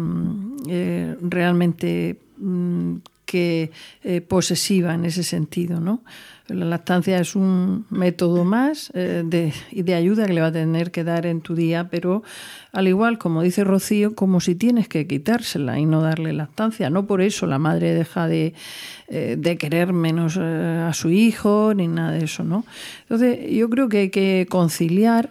[0.68, 3.70] eh, realmente mm, que
[4.02, 6.02] eh, posesiva en ese sentido, ¿no?
[6.48, 11.04] La lactancia es un método más eh, de, ayuda que le va a tener que
[11.04, 12.22] dar en tu día, pero
[12.72, 16.88] al igual, como dice Rocío, como si tienes que quitársela y no darle lactancia.
[16.88, 18.54] No por eso la madre deja de,
[19.08, 22.64] eh, querer menos eh, a su hijo ni nada de eso, ¿no?
[23.02, 25.30] Entonces, yo creo que hay que conciliar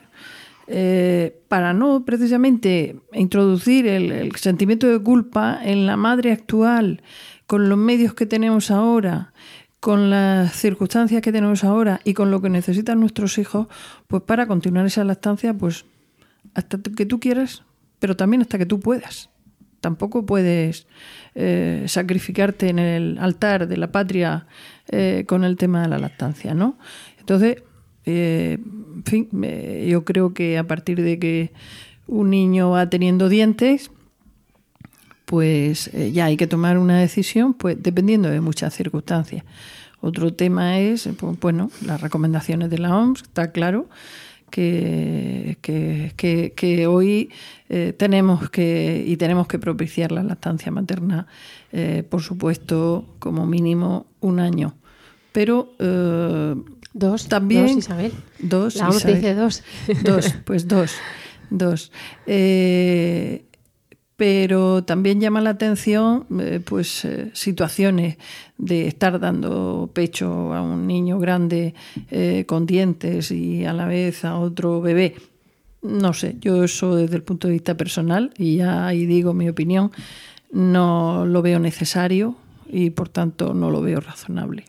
[1.47, 7.01] para no precisamente introducir el sentimiento de culpa en la madre actual,
[7.47, 9.31] con los medios que tenemos ahora,
[9.79, 13.67] con las circunstancias que tenemos ahora y con lo que necesitan nuestros hijos,
[14.07, 15.85] pues para continuar esa lactancia, pues
[16.53, 17.63] hasta que tú quieras,
[17.99, 19.29] pero también hasta que tú puedas.
[19.79, 20.87] Tampoco puedes
[21.35, 24.47] eh, sacrificarte en el altar de la patria
[24.87, 26.77] eh, con el tema de la lactancia, ¿no?
[27.19, 27.61] Entonces,
[28.05, 28.57] eh,
[28.95, 31.51] en fin, eh, yo creo que a partir de que
[32.07, 33.91] un niño va teniendo dientes,
[35.27, 39.43] pues eh, ya hay que tomar una decisión, pues dependiendo de muchas circunstancias.
[39.99, 43.89] Otro tema es, eh, pues, bueno, las recomendaciones de la OMS, está claro
[44.49, 47.29] que, que, que- que hoy
[47.67, 51.27] eh, tenemos que y tenemos que propiciar la lactancia materna,
[51.73, 54.75] eh, por supuesto, como mínimo un año.
[55.33, 56.55] Pero eh,
[56.93, 58.11] Dos, también dos, Isabel.
[58.39, 59.15] Dos, La OMS Isabel.
[59.17, 59.63] dice dos.
[60.03, 60.91] Dos, pues dos,
[61.49, 61.91] dos.
[62.25, 63.43] Eh,
[64.17, 68.17] pero también llama la atención eh, pues eh, situaciones
[68.57, 71.75] de estar dando pecho a un niño grande
[72.09, 75.15] eh, con dientes y a la vez a otro bebé.
[75.83, 79.47] No sé, yo eso desde el punto de vista personal, y ya ahí digo mi
[79.47, 79.91] opinión,
[80.51, 82.35] no lo veo necesario
[82.67, 84.65] y por tanto no lo veo razonable.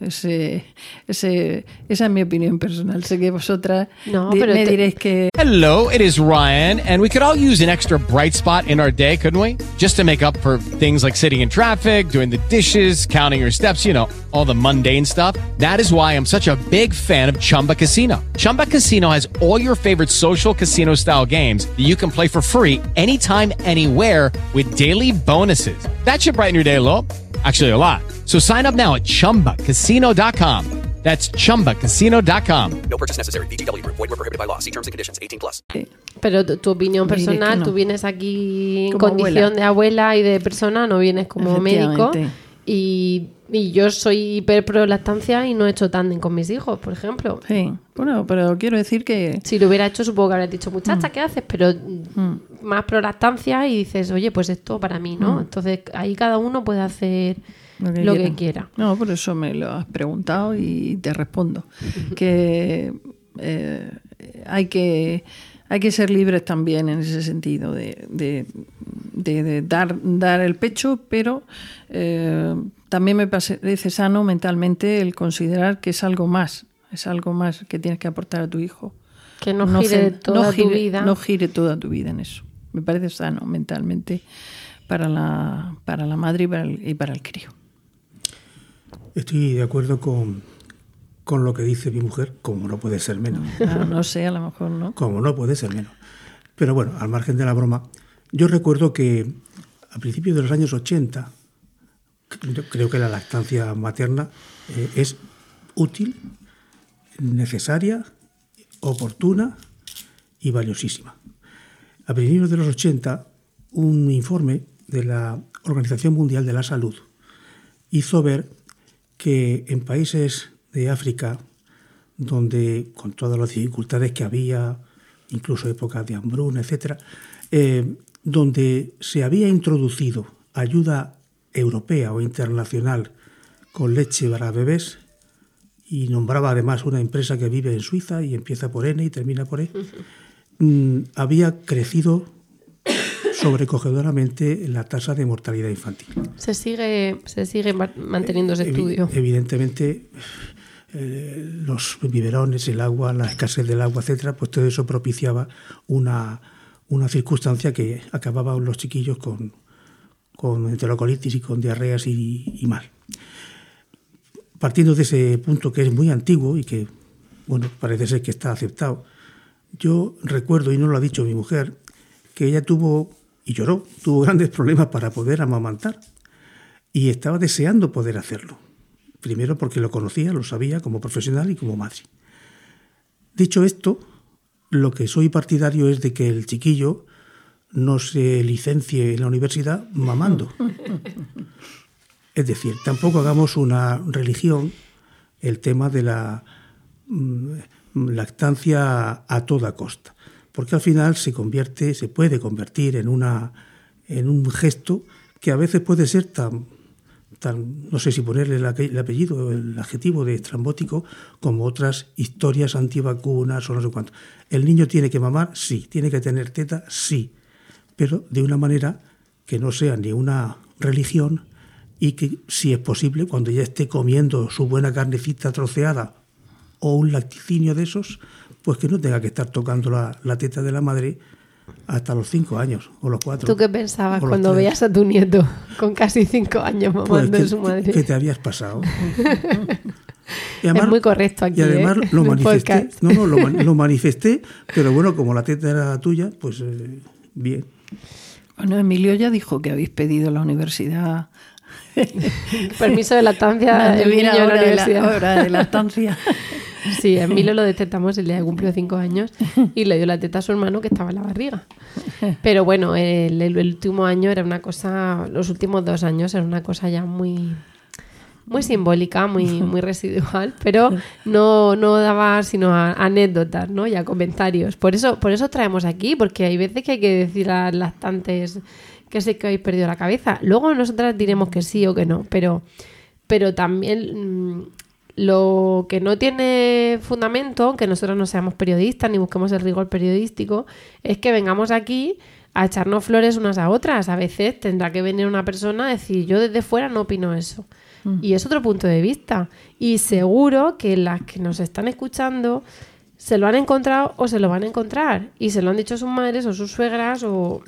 [0.00, 0.64] Ese,
[1.08, 3.02] ese, esa es mi opinión personal.
[3.04, 7.08] Sé que vosotras No, di- pero me diréis que Hello, it is Ryan, and we
[7.08, 9.56] could all use an extra bright spot in our day, couldn't we?
[9.76, 13.50] Just to make up for things like sitting in traffic, doing the dishes, counting your
[13.50, 15.36] steps, you know, all the mundane stuff.
[15.58, 18.22] That is why I'm such a big fan of Chumba Casino.
[18.36, 22.42] Chumba Casino has all your favorite social casino style games that you can play for
[22.42, 25.78] free anytime, anywhere with daily bonuses.
[26.04, 27.06] That should brighten your day a little.
[27.44, 28.02] Actually, a lot.
[28.24, 30.64] So sign up now at chumbacasino.com.
[31.02, 32.82] That's chumbacasino.com.
[32.90, 33.46] No purchase necessary.
[33.46, 33.96] VGW Group.
[33.96, 34.58] Void were prohibited by law.
[34.58, 35.18] See terms and conditions.
[35.22, 35.62] 18 plus.
[36.20, 37.64] Pero tu, tu opinión personal, no.
[37.64, 39.56] tú vienes aquí en Como condición abuela.
[39.56, 42.10] de abuela y de persona, no vienes como médico.
[42.66, 46.78] Y Y yo soy hiper pro lactancia y no he hecho tándem con mis hijos,
[46.78, 47.40] por ejemplo.
[47.48, 49.40] Sí, bueno, pero quiero decir que...
[49.44, 51.42] Si lo hubiera hecho, supongo que habrías dicho, muchacha, ¿qué haces?
[51.46, 52.34] Pero Mm.
[52.62, 55.36] más pro lactancia y dices, oye, pues esto para mí, ¿no?
[55.36, 55.40] Mm.
[55.40, 57.36] Entonces ahí cada uno puede hacer
[57.78, 58.28] lo que, lo quiera.
[58.28, 58.68] que quiera.
[58.76, 61.64] No, por eso me lo has preguntado y te respondo.
[62.14, 62.92] que
[63.38, 63.90] eh,
[64.46, 65.24] hay que
[65.70, 68.46] hay que ser libres también en ese sentido de, de-
[69.12, 71.42] de- de dar, dar el pecho, pero
[71.90, 72.54] eh,
[72.88, 77.78] también me parece sano mentalmente el considerar que es algo más, es algo más que
[77.78, 78.94] tienes que aportar a tu hijo.
[79.40, 81.02] Que no gire toda tu gire- vida.
[81.02, 82.42] No gire toda tu vida en eso.
[82.72, 84.20] Me parece sano mentalmente
[84.88, 87.50] para la, para la madre y para el, y para el crío.
[89.14, 90.42] Estoy de acuerdo con,
[91.24, 93.46] con lo que dice mi mujer, como no puede ser menos.
[93.60, 94.92] Ah, no sé, a lo mejor no.
[94.92, 95.92] Como no puede ser menos.
[96.54, 97.82] Pero bueno, al margen de la broma,
[98.32, 99.30] yo recuerdo que
[99.90, 101.30] a principios de los años 80, cre-
[102.28, 104.30] creo que la lactancia materna
[104.76, 105.16] eh, es
[105.74, 106.16] útil,
[107.18, 108.04] necesaria,
[108.80, 109.56] oportuna
[110.40, 111.16] y valiosísima.
[112.06, 113.26] A principios de los 80,
[113.72, 116.94] un informe de la Organización Mundial de la Salud
[117.90, 118.50] hizo ver
[119.16, 121.38] que en países de África,
[122.16, 124.78] donde con todas las dificultades que había,
[125.30, 126.98] incluso épocas de hambruna, etcétera,
[127.50, 131.17] eh, donde se había introducido ayuda
[131.52, 133.10] europea o internacional
[133.72, 134.98] con leche para bebés
[135.86, 139.44] y nombraba además una empresa que vive en Suiza y empieza por N y termina
[139.46, 139.70] por E,
[140.58, 142.26] mm, había crecido
[143.34, 146.08] sobrecogedoramente la tasa de mortalidad infantil.
[146.36, 149.08] Se sigue, se sigue ma- manteniendo ese Evi- estudio.
[149.12, 150.10] Evidentemente,
[150.94, 155.48] eh, los biberones, el agua, la escasez del agua, etcétera, pues todo eso propiciaba
[155.86, 156.40] una,
[156.88, 159.52] una circunstancia que acababan los chiquillos con,
[160.38, 162.88] con enterocolitis y con diarreas y, y mal.
[164.60, 166.86] Partiendo de ese punto que es muy antiguo y que,
[167.48, 169.02] bueno, parece ser que está aceptado,
[169.76, 171.76] yo recuerdo, y no lo ha dicho mi mujer,
[172.36, 173.10] que ella tuvo,
[173.44, 175.98] y lloró, tuvo grandes problemas para poder amamantar
[176.92, 178.60] y estaba deseando poder hacerlo.
[179.20, 182.02] Primero porque lo conocía, lo sabía como profesional y como madre.
[183.34, 183.98] Dicho esto,
[184.70, 187.06] lo que soy partidario es de que el chiquillo
[187.72, 190.52] no se licencie en la universidad mamando.
[192.34, 194.72] Es decir, tampoco hagamos una religión
[195.40, 196.44] el tema de la
[197.06, 197.52] mm,
[197.94, 200.14] lactancia a toda costa,
[200.52, 203.52] porque al final se convierte, se puede convertir en una
[204.06, 205.02] en un gesto
[205.40, 206.66] que a veces puede ser tan
[207.38, 211.04] tan no sé si ponerle el, apellido el adjetivo de estrambótico
[211.40, 214.12] como otras historias antivacunas o no sé cuánto.
[214.48, 217.34] El niño tiene que mamar, sí, tiene que tener teta, sí,
[217.98, 219.00] pero de una manera
[219.44, 221.42] que no sea ni una religión
[221.98, 226.14] y que, si es posible, cuando ya esté comiendo su buena carnecita troceada
[226.78, 228.20] o un lacticinio de esos,
[228.62, 231.18] pues que no tenga que estar tocando la, la teta de la madre
[231.88, 233.48] hasta los cinco años o los cuatro.
[233.48, 234.56] ¿Tú qué pensabas cuando tres.
[234.58, 235.44] veías a tu nieto
[235.76, 237.92] con casi cinco años mamando Pues que, su madre?
[237.92, 238.80] que te habías pasado.
[240.62, 241.58] Y es muy correcto aquí.
[241.58, 242.08] Y además ¿eh?
[242.12, 242.90] lo manifesté.
[243.00, 244.42] No, no, lo manifesté,
[244.74, 247.00] pero bueno, como la teta era tuya, pues eh,
[247.34, 247.64] bien.
[248.56, 251.28] Bueno, Emilio ya dijo que habéis pedido la universidad.
[252.78, 255.16] Permiso de lactancia del Mira, la hora de la- universidad.
[255.16, 256.18] hora de lactancia.
[257.02, 259.32] Sí, a Emilio lo detectamos día que cumplió cinco años
[259.74, 261.64] y le dio la teta a su hermano que estaba en la barriga.
[262.40, 266.62] Pero bueno, el, el último año era una cosa, los últimos dos años era una
[266.62, 267.52] cosa ya muy,
[268.48, 270.90] muy simbólica, muy, muy residual, pero
[271.24, 273.86] no, no daba sino a- anécdotas, ¿no?
[273.86, 274.76] Y a comentarios.
[274.76, 277.74] Por eso, por eso traemos aquí, porque hay veces que hay que decir a las
[277.74, 278.58] lactantes
[279.10, 280.38] que sé que habéis perdido la cabeza.
[280.42, 282.62] Luego nosotras diremos que sí o que no, pero,
[283.26, 284.62] pero también mm,
[285.16, 290.66] lo que no tiene fundamento, aunque nosotros no seamos periodistas ni busquemos el rigor periodístico,
[291.02, 292.18] es que vengamos aquí
[292.54, 294.08] a echarnos flores unas a otras.
[294.08, 297.64] A veces tendrá que venir una persona a decir, yo desde fuera no opino eso.
[298.22, 299.48] Y es otro punto de vista.
[299.78, 302.62] Y seguro que las que nos están escuchando
[303.16, 305.30] se lo han encontrado o se lo van a encontrar.
[305.38, 307.62] Y se lo han dicho sus madres o sus suegras o,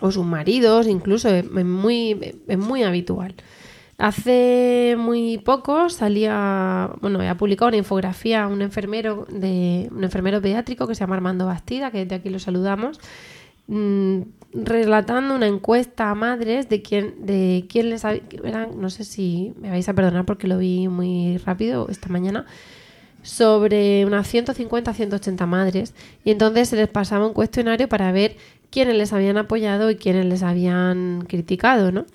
[0.00, 3.34] o sus maridos, incluso es, es muy, es muy habitual.
[3.98, 10.86] Hace muy poco salía, bueno, ha publicado una infografía un enfermero de un enfermero pediátrico
[10.86, 13.00] que se llama Armando Bastida, que desde aquí lo saludamos,
[13.68, 14.20] mm,
[14.52, 18.22] relatando una encuesta a madres de quién, de quién les había,
[18.74, 22.46] no sé si me vais a perdonar porque lo vi muy rápido esta mañana,
[23.22, 25.94] sobre unas 150 180 madres
[26.24, 28.36] y entonces se les pasaba un cuestionario para ver
[28.70, 32.06] quiénes les habían apoyado y quiénes les habían criticado, ¿no?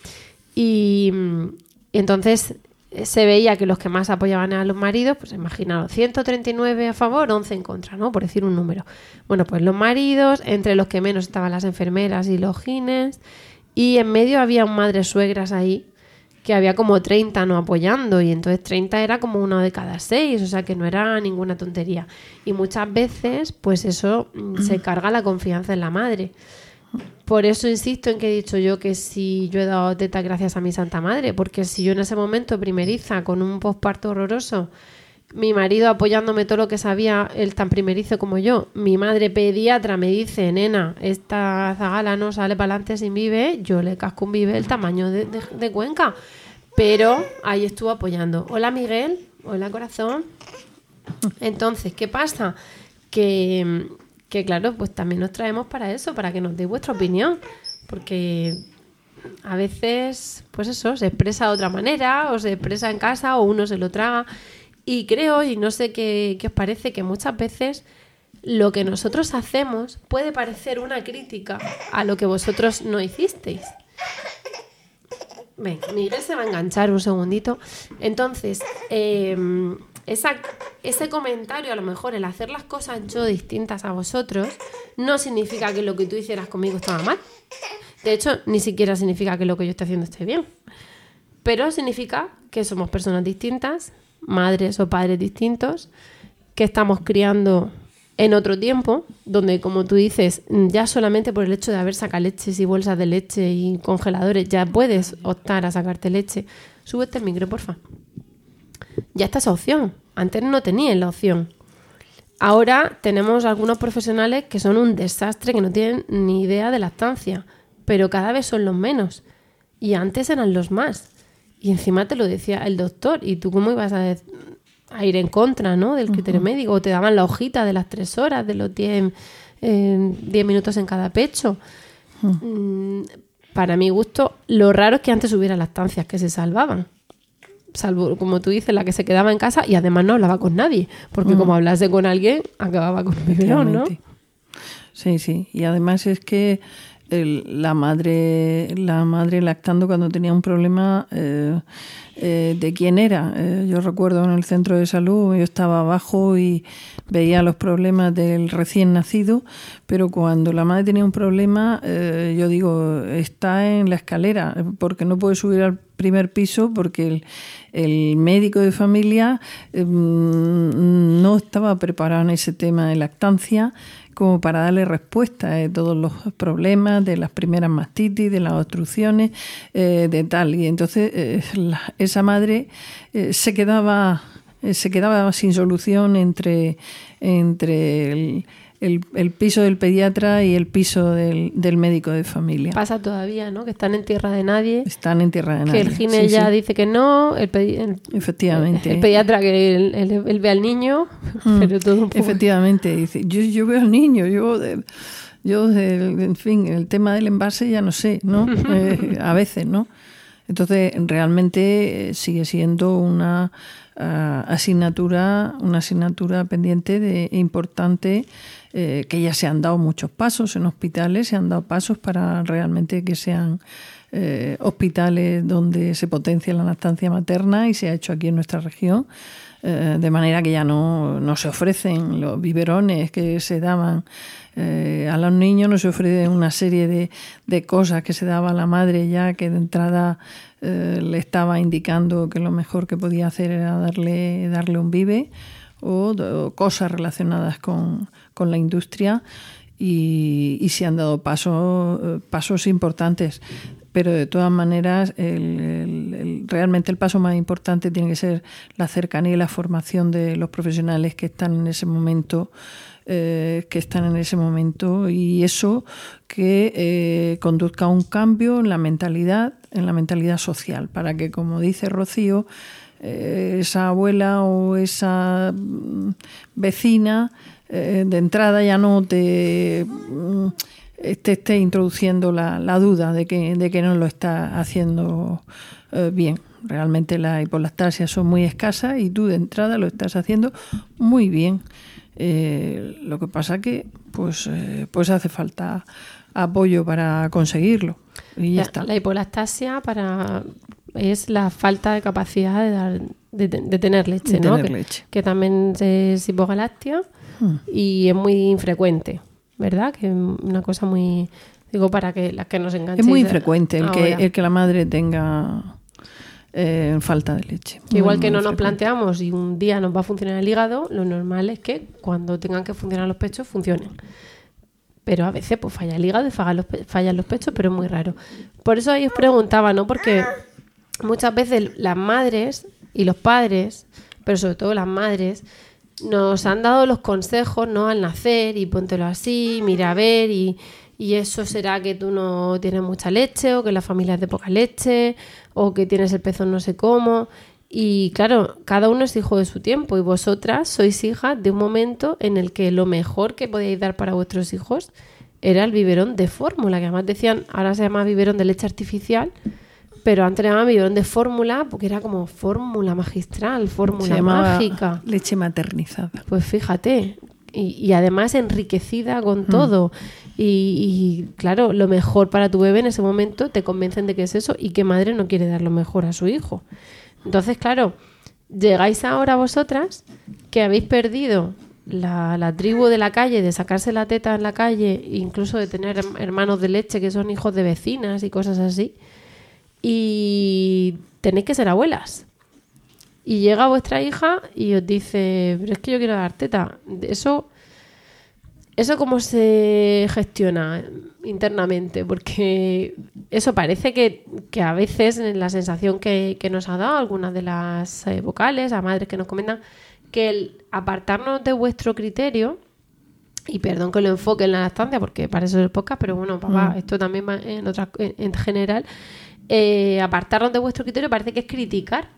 [0.56, 1.47] Y, mm,
[1.93, 2.56] entonces
[3.04, 7.32] se veía que los que más apoyaban a los maridos, pues imaginaos, 139 a favor,
[7.32, 8.12] 11 en contra, ¿no?
[8.12, 8.86] Por decir un número.
[9.28, 13.22] Bueno, pues los maridos, entre los que menos estaban las enfermeras y los gines,
[13.76, 15.86] y en medio había madres suegras ahí,
[16.44, 20.42] que había como 30 no apoyando, y entonces 30 era como uno de cada seis,
[20.42, 22.08] o sea que no era ninguna tontería.
[22.44, 26.32] Y muchas veces, pues eso mm, se carga la confianza en la madre.
[27.26, 30.58] Por eso insisto en que he dicho yo que si yo he dado teta gracias
[30.58, 34.70] a mi Santa Madre, porque si yo en ese momento primeriza con un posparto horroroso,
[35.34, 39.96] mi marido apoyándome todo lo que sabía, él tan primerizo como yo, mi madre pediatra
[39.96, 44.34] me dice, nena, esta zagala no sale para adelante sin vive, yo le casco un
[44.34, 46.14] vive el tamaño de, de- de Cuenca.
[46.76, 48.46] Pero ahí estuvo apoyando.
[48.50, 50.26] Hola Miguel, hola corazón.
[51.39, 52.56] Entonces, ¿qué pasa?
[53.10, 53.88] Que,
[54.32, 57.38] que claro, pues también nos traemos para eso, para que nos deis vuestra opinión.
[57.88, 58.53] Porque
[59.43, 63.43] a veces, pues eso, se expresa de otra manera, o se expresa en casa, o
[63.43, 64.25] uno se lo traga.
[64.86, 67.84] Y creo, y no sé qué, qué os parece, que muchas veces
[68.41, 71.59] lo que nosotros hacemos puede parecer una crítica
[71.91, 73.63] a lo que vosotros no hicisteis.
[75.57, 77.59] Venga, Miguel se va a enganchar un segundito.
[77.99, 79.36] Entonces, eh,
[80.06, 80.36] esa-
[80.84, 84.47] ese comentario, a lo mejor el hacer las cosas yo distintas a vosotros,
[84.97, 87.18] no significa que lo que tú hicieras conmigo estaba mal.
[88.04, 90.45] De hecho, ni siquiera significa que lo que yo estoy haciendo esté bien.
[91.43, 95.89] Pero significa que somos personas distintas, madres o padres distintos,
[96.56, 97.72] que estamos criando
[98.18, 102.22] en otro tiempo, donde, como tú dices, ya solamente por el hecho de haber sacado
[102.24, 106.45] leches y bolsas de leche y congeladores, ya puedes optar a sacarte leche.
[106.84, 107.78] Súbete el micro, porfa.
[109.14, 109.93] Ya está esa opción.
[110.16, 111.54] Antes no tenías la opción.
[112.39, 117.45] Ahora tenemos algunos profesionales que son un desastre, que no tienen ni idea de lactancia,
[117.86, 119.24] pero cada vez son los menos.
[119.80, 121.10] Y antes eran los más.
[121.60, 123.20] Y encima te lo decía el doctor.
[123.22, 124.16] ¿Y tú cómo ibas a,
[124.89, 125.95] a ir en contra ¿no?
[125.95, 126.74] del criterio médico?
[126.74, 129.14] O te daban la hojita de las tres horas, de los 10
[129.62, 131.58] eh, 10 minutos en cada pecho.
[132.22, 133.04] Mm,
[133.54, 136.88] para mi gusto, lo raro es que antes hubiera lactancias que se salvaban.
[137.74, 140.55] Salvo, como tú dices, la que se quedaba en casa y además no hablaba con
[140.55, 140.88] nadie.
[141.11, 141.38] Porque Mm.
[141.38, 143.84] como hablase con alguien, acababa con biberón, ¿no?
[144.93, 145.47] Sí, sí.
[145.53, 146.59] Y además es que
[147.12, 151.59] el- la madre la madre lactando cuando tenía un problema eh,
[152.16, 153.34] eh, de quién era.
[153.36, 156.64] Eh, yo recuerdo en el centro de salud, yo estaba abajo y
[157.09, 159.43] veía los problemas del recién nacido,
[159.86, 165.05] pero cuando la madre tenía un problema, eh, yo digo, está en la escalera, porque
[165.05, 167.22] no puede subir al primer piso porque
[167.74, 169.39] el, médico de familia
[169.74, 173.74] mm, no estaba preparado en ese tema de lactancia
[174.14, 179.32] como para darle respuesta de todos los problemas, de las primeras mastitis, de las obstrucciones,
[179.74, 180.55] eh, de tal.
[180.55, 181.43] Y entonces eh,
[181.97, 182.68] esa madre
[183.14, 184.22] eh, se quedaba
[184.62, 186.78] eh, se quedaba sin solución entre,
[187.20, 188.45] entre el,
[188.82, 192.71] el- el piso del pediatra y el piso del, del médico de familia.
[192.73, 193.63] Pasa todavía, ¿no?
[193.63, 194.84] Que están en tierra de nadie.
[194.86, 195.71] Están en tierra de nadie.
[195.84, 196.51] Que el gine Sí, ya sí.
[196.51, 198.91] dice que no, el, el- Efectivamente.
[198.91, 201.07] el pediatra que él, ve al niño,
[201.45, 202.17] Mm, pero todo un poco...
[202.19, 204.84] Efectivamente, dice, yo, yo veo al niño, yo, de-
[205.43, 208.47] yo de- en fin, el tema del envase ya no sé, ¿no?
[208.73, 209.88] Eh, a veces, ¿no?
[210.47, 213.51] Entonces, realmente eh, sigue siendo una
[213.95, 218.25] ah, asignatura, una asignatura pendiente de importante
[218.74, 222.41] eh, que ya se han dado muchos pasos en hospitales, se han dado pasos para
[222.43, 223.59] realmente que sean
[224.13, 228.61] eh, hospitales donde se potencia la lactancia materna y se ha hecho aquí en nuestra
[228.61, 229.07] región,
[229.61, 234.05] eh, de manera que ya no, no se ofrecen los biberones que se daban
[234.53, 237.09] a los niños, no se ofrece una serie de,
[237.47, 240.19] de cosas que se daba a la madre ya que de entrada
[240.59, 244.91] le estaba indicando que lo mejor que podía hacer era darle, darle un
[245.80, 249.23] o, o cosas relacionadas con, con la industria
[249.77, 253.41] y, se han dado pasos, eh, pasos importantes.
[253.91, 258.43] Pero de todas maneras, el- realmente el paso más importante tiene que ser
[258.77, 262.51] la cercanía y la formación de los profesionales que están en ese momento,
[263.08, 265.84] eh, que están en ese momento, y eso
[266.28, 271.32] que eh, conduzca a un cambio en la mentalidad, en la mentalidad social, para que,
[271.32, 272.45] como dice Rocío,
[272.99, 276.12] eh, esa abuela o esa mm,
[276.56, 277.32] vecina
[277.70, 280.47] de entrada ya no te, mm,
[281.22, 285.41] te esté introduciendo la, la duda de que, no lo está haciendo
[286.12, 286.39] bien.
[286.64, 290.54] Realmente las hipolactasias son muy escasas y tú de entrada lo estás haciendo
[290.97, 291.62] muy bien.
[292.24, 295.84] Eh, lo que pasa que pues, eh, pues hace falta
[296.36, 297.97] apoyo para conseguirlo.
[298.38, 298.84] Y ya la, está.
[298.84, 300.43] la hipolactasia, para
[300.93, 303.01] es la falta de capacidad de, dar,
[303.32, 304.55] de, de tener leche, De ¿no?
[304.57, 305.05] tener que, leche.
[305.09, 307.01] que también es hipogaláctea
[307.41, 307.55] Hmm.
[307.74, 309.19] y es muy infrecuente,
[309.57, 309.91] ¿verdad?
[309.93, 311.28] Que es una cosa muy...
[311.72, 312.99] Digo, para que las que nos enganchen.
[312.99, 315.78] Es muy infrecuente el que, el que la madre tenga
[316.54, 317.82] eh, falta de leche.
[317.93, 321.06] Igual que no nos planteamos y un día nos va a funcionar el hígado, lo
[321.06, 323.89] normal es que cuando tengan que funcionar los pechos, funcionen.
[325.04, 327.70] Pero a veces pues falla el hígado y fallan los, pe- fallan los pechos, pero
[327.70, 328.16] es muy raro.
[328.64, 329.88] Por eso ahí os preguntaba, ¿no?
[329.88, 330.24] Porque
[331.04, 333.88] muchas veces las madres y los padres,
[334.24, 335.43] pero sobre todo las madres,
[336.08, 337.88] nos han dado los consejos, ¿no?
[337.88, 340.58] Al nacer y póntelo así, mira a ver y,
[340.97, 344.28] y eso será que tú no tienes mucha leche o que la familia es de
[344.28, 345.16] poca leche
[345.54, 347.28] o que tienes el pezón no sé cómo.
[347.70, 351.58] Y claro, cada uno es hijo de su tiempo y vosotras sois hijas de un
[351.58, 354.91] momento en el que lo mejor que podíais dar para vuestros hijos
[355.41, 359.32] era el biberón de fórmula, que además decían, ahora se llama biberón de leche artificial,
[360.04, 365.02] pero antes le llamaban biberón de fórmula porque era como fórmula magistral, fórmula mágica.
[365.06, 366.12] leche maternizada.
[366.28, 367.20] Pues fíjate,
[367.54, 369.91] y, y además enriquecida con todo.
[370.38, 374.23] Y, y, claro, lo mejor para tu bebé en ese momento te convencen de que
[374.23, 376.63] es eso y que madre no quiere dar lo mejor a su hijo.
[377.25, 377.93] Entonces, claro,
[378.49, 380.03] llegáis ahora vosotras
[380.49, 381.53] que habéis perdido
[381.86, 385.67] la, la tribu de la calle, de sacarse la teta en la calle, incluso de
[385.67, 388.95] tener herm- hermanos de leche que son hijos de vecinas y cosas así,
[389.82, 392.25] y tenéis que ser abuelas.
[393.23, 396.79] Y llega vuestra hija y os dice, pero es que yo quiero dar teta.
[397.01, 397.49] Eso,
[398.82, 400.84] eso cómo se gestiona
[401.23, 402.95] internamente, porque
[403.29, 407.34] eso parece que, que a veces en la sensación que, que nos ha dado algunas
[407.34, 409.61] de las eh, vocales, a madres que nos comentan,
[410.11, 412.59] que el apartarnos de vuestro criterio,
[413.47, 416.15] y perdón que lo enfoque en la lactancia, porque para eso es el podcast, pero
[416.15, 416.77] bueno, papá, Mm.
[416.77, 418.86] esto también va en, otras en, en general,
[419.49, 422.09] eh, apartarnos de vuestro criterio parece que es criticar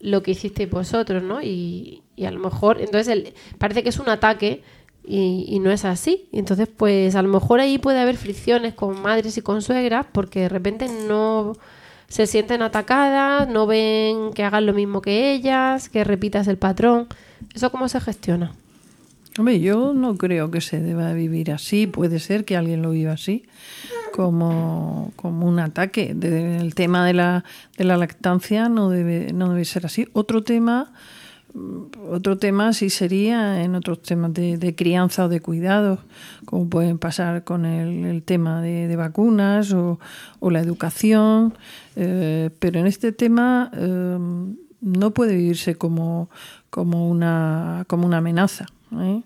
[0.00, 1.40] lo que hicisteis vosotros, ¿no?
[1.42, 4.62] Y, y a lo mejor, entonces el- parece que es un ataque
[5.06, 6.28] y, y no es así.
[6.32, 10.40] Entonces, pues a lo mejor ahí puede haber fricciones con madres y con suegras porque
[10.40, 11.54] de repente no
[12.08, 17.06] se sienten atacadas, no ven que hagan lo mismo que ellas, que repitas el patrón.
[17.54, 18.52] ¿Eso cómo se gestiona?
[19.38, 21.86] Hombre, yo no creo que se deba vivir así.
[21.86, 23.44] Puede ser que alguien lo viva así,
[24.12, 26.14] como, como un ataque.
[26.14, 27.44] De- el tema de la,
[27.76, 30.08] de la lactancia no debe, no debe ser así.
[30.14, 30.92] Otro tema,
[32.10, 36.00] otro tema sí sería en otros temas de, crianza o de cuidados,
[36.44, 39.98] como pueden pasar con el, tema de, vacunas o,
[40.40, 41.54] la educación.
[41.96, 44.18] eh, pero en este tema eh,
[44.80, 46.28] no puede vivirse como,
[46.70, 48.66] como, una, como una amenaza.
[48.92, 49.22] ¿eh?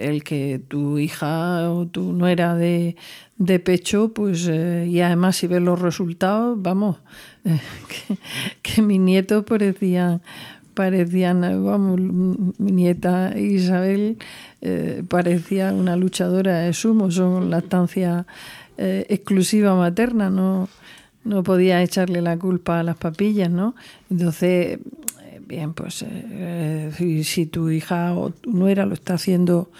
[0.00, 2.96] El que tu hija o tu nuera de,
[3.36, 6.98] de pecho, pues, y además si ves los resultados, vamos,
[7.44, 8.18] que,
[8.62, 10.22] que mis nietos parecían,
[10.78, 14.16] parecían, vamos, mi nieta Isabel
[14.60, 18.26] eh, parecía una luchadora de sumo, son lactancia
[18.76, 20.68] eh, exclusiva materna, no,
[21.24, 23.74] no podía echarle la culpa a las papillas, ¿no?
[24.08, 24.78] Entonces,
[25.24, 26.92] eh, bien, pues eh,
[27.24, 29.72] si, tu hija o tu nuera lo está haciendo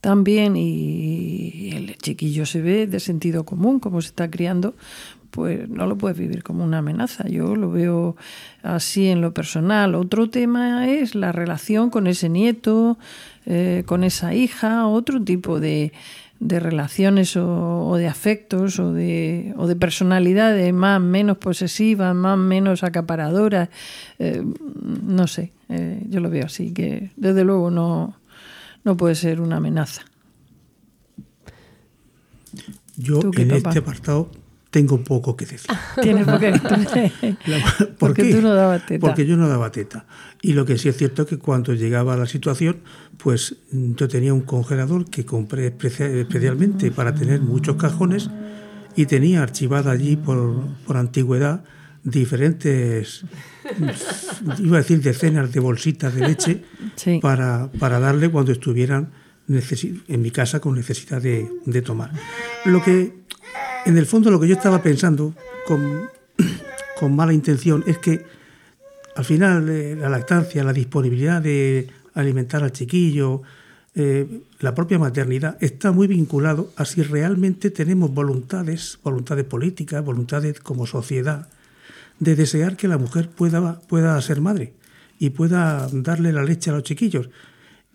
[0.00, 4.74] tan bien y el chiquillo se ve de sentido común, como se está criando,
[5.30, 7.28] pues no lo puedes vivir como una amenaza.
[7.28, 8.16] Yo lo veo
[8.62, 9.94] así en lo personal.
[9.94, 12.98] Otro tema es la relación con ese nieto,
[13.46, 15.92] eh, con esa hija, otro tipo de,
[16.40, 22.38] de relaciones o, o de afectos o de, o de personalidades más menos posesivas, más
[22.38, 23.68] menos acaparadoras.
[24.18, 24.42] Eh,
[25.02, 28.16] no sé, eh, yo lo veo así, que desde luego no,
[28.84, 30.02] no puede ser una amenaza.
[32.96, 33.70] Yo ¿Tú qué, en papá?
[33.70, 34.30] este apartado
[34.70, 35.70] tengo poco que decir.
[36.02, 37.36] Tienes poco que decir.
[37.78, 38.34] ¿Por Porque qué?
[38.34, 39.06] tú no dabas teta.
[39.06, 40.06] Porque yo no daba teta.
[40.42, 42.78] Y lo que sí es cierto es que cuando llegaba la situación,
[43.18, 48.30] pues mm, yo tenía un congelador que compré especia- especialmente para tener muchos cajones
[48.96, 51.62] y tenía archivada allí por, por antigüedad
[52.02, 53.24] diferentes,
[53.78, 56.64] mm, iba a decir decenas de bolsitas de leche
[57.22, 59.10] para, para darle cuando estuvieran
[59.48, 62.12] en mi casa con necesidad de, de tomar.
[62.66, 63.24] Lo que,
[63.86, 65.34] en el fondo, lo que yo estaba pensando
[66.98, 68.24] con, mala intención es que
[69.16, 73.42] al final eh, la lactancia, la disponibilidad de alimentar al chiquillo,
[73.94, 80.60] eh, la propia maternidad está muy vinculado a si realmente tenemos voluntades, voluntades políticas, voluntades
[80.60, 81.48] como sociedad,
[82.18, 84.74] de desear que la mujer pueda, pueda ser madre
[85.18, 87.30] y pueda darle la leche a los chiquillos.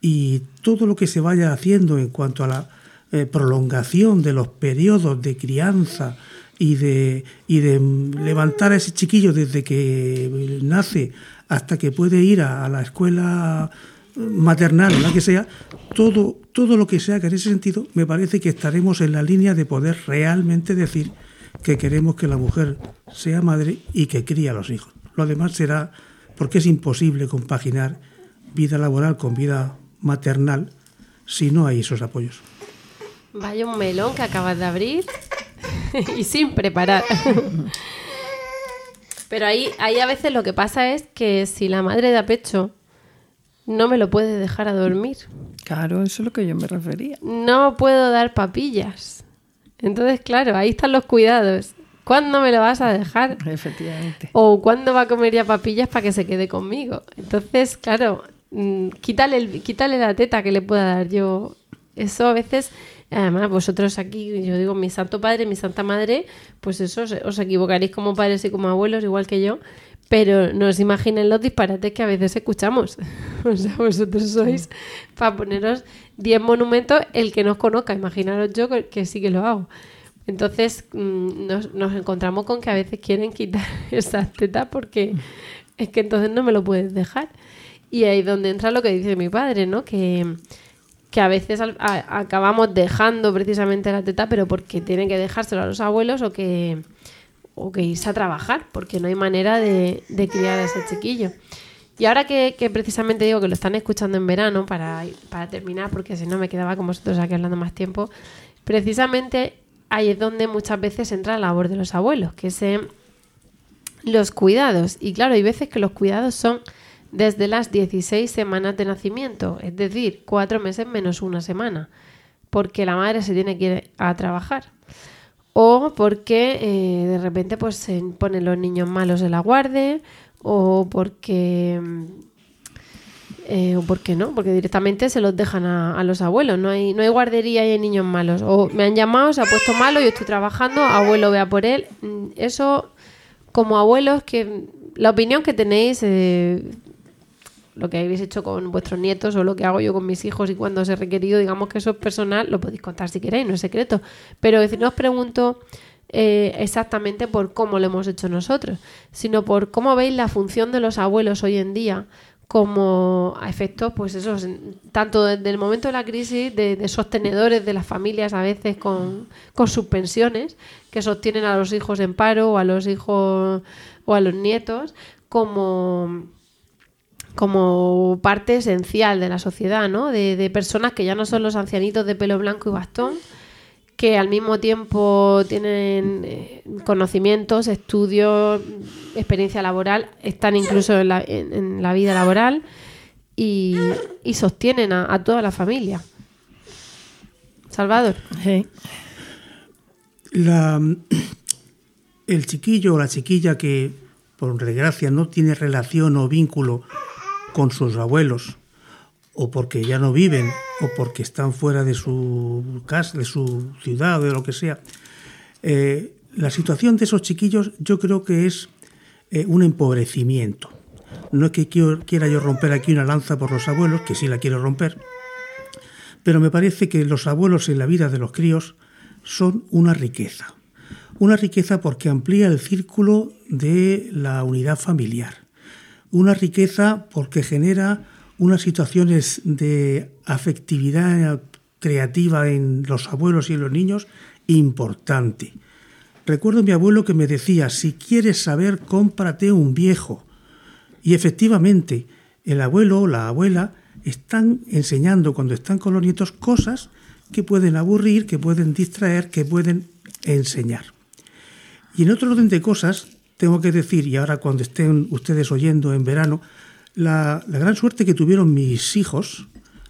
[0.01, 2.69] Y todo lo que se vaya haciendo en cuanto a la
[3.15, 6.17] eh, prolongación de los periodos de crianza
[6.59, 11.13] y de, y de levantar a ese chiquillo desde que nace
[11.47, 13.71] hasta que puede ir a, la escuela
[14.17, 15.47] maternal o la que sea,
[15.93, 19.23] todo, todo lo que se haga en ese sentido, me parece que estaremos en la
[19.23, 21.13] línea de poder realmente decir
[21.63, 22.77] que queremos que la mujer
[23.13, 24.93] sea madre y que cría a los hijos.
[25.15, 25.91] Lo demás será
[26.37, 28.01] porque es imposible compaginar
[28.53, 30.71] vida laboral con vida maternal
[31.25, 32.41] si no hay esos apoyos.
[33.35, 35.05] Vaya un melón que acabas de abrir
[36.17, 37.03] y sin preparar.
[39.29, 42.71] Pero ahí, ahí a veces lo que pasa es que si la madre da pecho
[43.65, 45.17] no me lo puede dejar a dormir.
[45.63, 47.17] Claro, eso es lo que yo me refería.
[47.21, 49.23] No puedo dar papillas.
[49.79, 51.73] Entonces, claro, ahí están los cuidados.
[52.03, 53.37] ¿Cuándo me lo vas a dejar?
[53.47, 54.29] Efectivamente.
[54.33, 57.01] O cuándo va a comer ya papillas para que se quede conmigo.
[57.17, 61.55] Entonces, claro, mm, quítale, el- quítale la teta que le pueda dar yo.
[61.95, 62.69] Eso a veces,
[63.15, 66.25] además, vosotros aquí, yo digo, mi santo padre, mi santa madre,
[66.61, 69.59] pues eso, os, equivocaréis como padres y como abuelos, igual que yo.
[70.07, 72.97] Pero no os imaginen los disparates que a veces escuchamos.
[73.45, 74.69] O sea, vosotros sois,
[75.15, 75.83] para poneros
[76.17, 79.69] 10 monumentos, el que nos conozca, imaginaros yo que- que sí que lo hago.
[80.27, 85.13] Entonces mm, nos, nos encontramos con que a veces quieren quitar esas tetas porque
[85.77, 87.29] es que entonces no me lo puedes dejar.
[87.91, 89.85] Y ahí es donde entra lo que dice mi padre, ¿no?
[89.85, 90.25] Que,
[91.15, 95.79] que a veces acabamos dejando precisamente la teta, pero porque tienen que dejárselo a los
[95.79, 96.81] abuelos o que,
[97.55, 101.31] o que irse a trabajar, porque no hay manera de, criar a ese chiquillo.
[101.97, 106.17] Y ahora que, precisamente digo que lo están escuchando en verano, para, para terminar, porque
[106.17, 108.09] si no me quedaba con vosotros aquí hablando más tiempo,
[108.65, 109.53] precisamente
[109.87, 112.89] ahí es donde muchas veces entra la labor de los abuelos, que es en
[114.03, 114.97] los cuidados.
[114.99, 116.59] Y claro, hay veces que los cuidados son
[117.11, 121.89] desde las 16 semanas de nacimiento, es decir, cuatro meses menos una semana,
[122.49, 124.65] porque la madre se tiene que ir a trabajar.
[125.53, 130.01] O porque eh, de repente pues se ponen los niños malos en la guardia,
[130.41, 132.05] o porque mm,
[133.47, 136.93] eh, o porque no, porque directamente se los dejan a, a los abuelos, no hay,
[136.93, 138.41] no hay guardería y hay niños malos.
[138.41, 141.85] O me han llamado, se ha puesto malo, yo estoy trabajando, abuelo vea por él.
[142.01, 142.91] Mm, Eso,
[143.51, 144.63] como abuelos, que
[144.95, 146.63] la opinión que tenéis, eh,
[147.75, 150.49] lo que habéis hecho con vuestros nietos o lo que hago yo con mis hijos
[150.49, 153.45] y cuando os he requerido, digamos que eso es personal, lo podéis contar si queréis,
[153.45, 154.01] no es secreto.
[154.39, 155.59] Pero es no os pregunto
[156.09, 158.79] eh, exactamente por cómo lo hemos hecho nosotros,
[159.11, 162.05] sino por cómo veis la función de los abuelos hoy en día
[162.47, 164.37] como a efectos, pues eso,
[164.91, 168.77] tanto desde el momento de la crisis, de, de sostenedores de las familias a veces
[168.77, 170.55] con, con sus pensiones,
[170.91, 173.63] que sostienen a los hijos en paro o a los hijos
[174.05, 174.93] o a los nietos,
[175.27, 176.27] como
[177.35, 180.11] como parte esencial de la sociedad, ¿no?
[180.11, 183.13] De, de personas que ya no son los ancianitos de pelo blanco y bastón,
[183.97, 188.61] que al mismo tiempo tienen eh, conocimientos, estudios,
[189.15, 192.63] experiencia laboral, están incluso en la, en- en la vida laboral
[193.35, 193.77] y,
[194.23, 196.01] y sostienen a, a toda la familia.
[197.69, 198.15] Salvador.
[200.31, 200.79] La,
[202.27, 203.91] el chiquillo o la chiquilla que,
[204.37, 206.83] por desgracia, no tiene relación o vínculo
[207.55, 208.57] con sus abuelos,
[209.33, 210.51] o porque ya no viven,
[210.81, 214.81] o porque están fuera de su casa, de su ciudad, de lo que sea,
[215.63, 218.67] eh, la situación de esos chiquillos yo creo que es
[219.31, 220.69] eh, un empobrecimiento.
[221.31, 224.39] No es que quiera yo romper aquí una lanza por los abuelos, que sí la
[224.39, 224.99] quiero romper,
[226.23, 228.75] pero me parece que los abuelos en la vida de los críos
[229.23, 230.55] son una riqueza.
[231.19, 235.44] Una riqueza porque amplía el círculo de la unidad familiar.
[236.15, 238.07] Una riqueza porque genera
[238.37, 241.41] unas situaciones de afectividad
[241.79, 244.07] creativa en los abuelos y en los niños
[244.47, 245.51] importante.
[246.25, 250.23] Recuerdo a mi abuelo que me decía, si quieres saber, cómprate un viejo.
[251.03, 252.07] Y efectivamente,
[252.45, 253.73] el abuelo o la abuela
[254.05, 256.91] están enseñando cuando están con los nietos cosas
[257.33, 259.89] que pueden aburrir, que pueden distraer, que pueden
[260.23, 260.85] enseñar.
[261.97, 265.93] Y en otro orden de cosas, tengo que decir, y ahora cuando estén ustedes oyendo
[265.93, 266.41] en verano,
[266.93, 269.47] la, gran suerte que tuvieron mis hijos,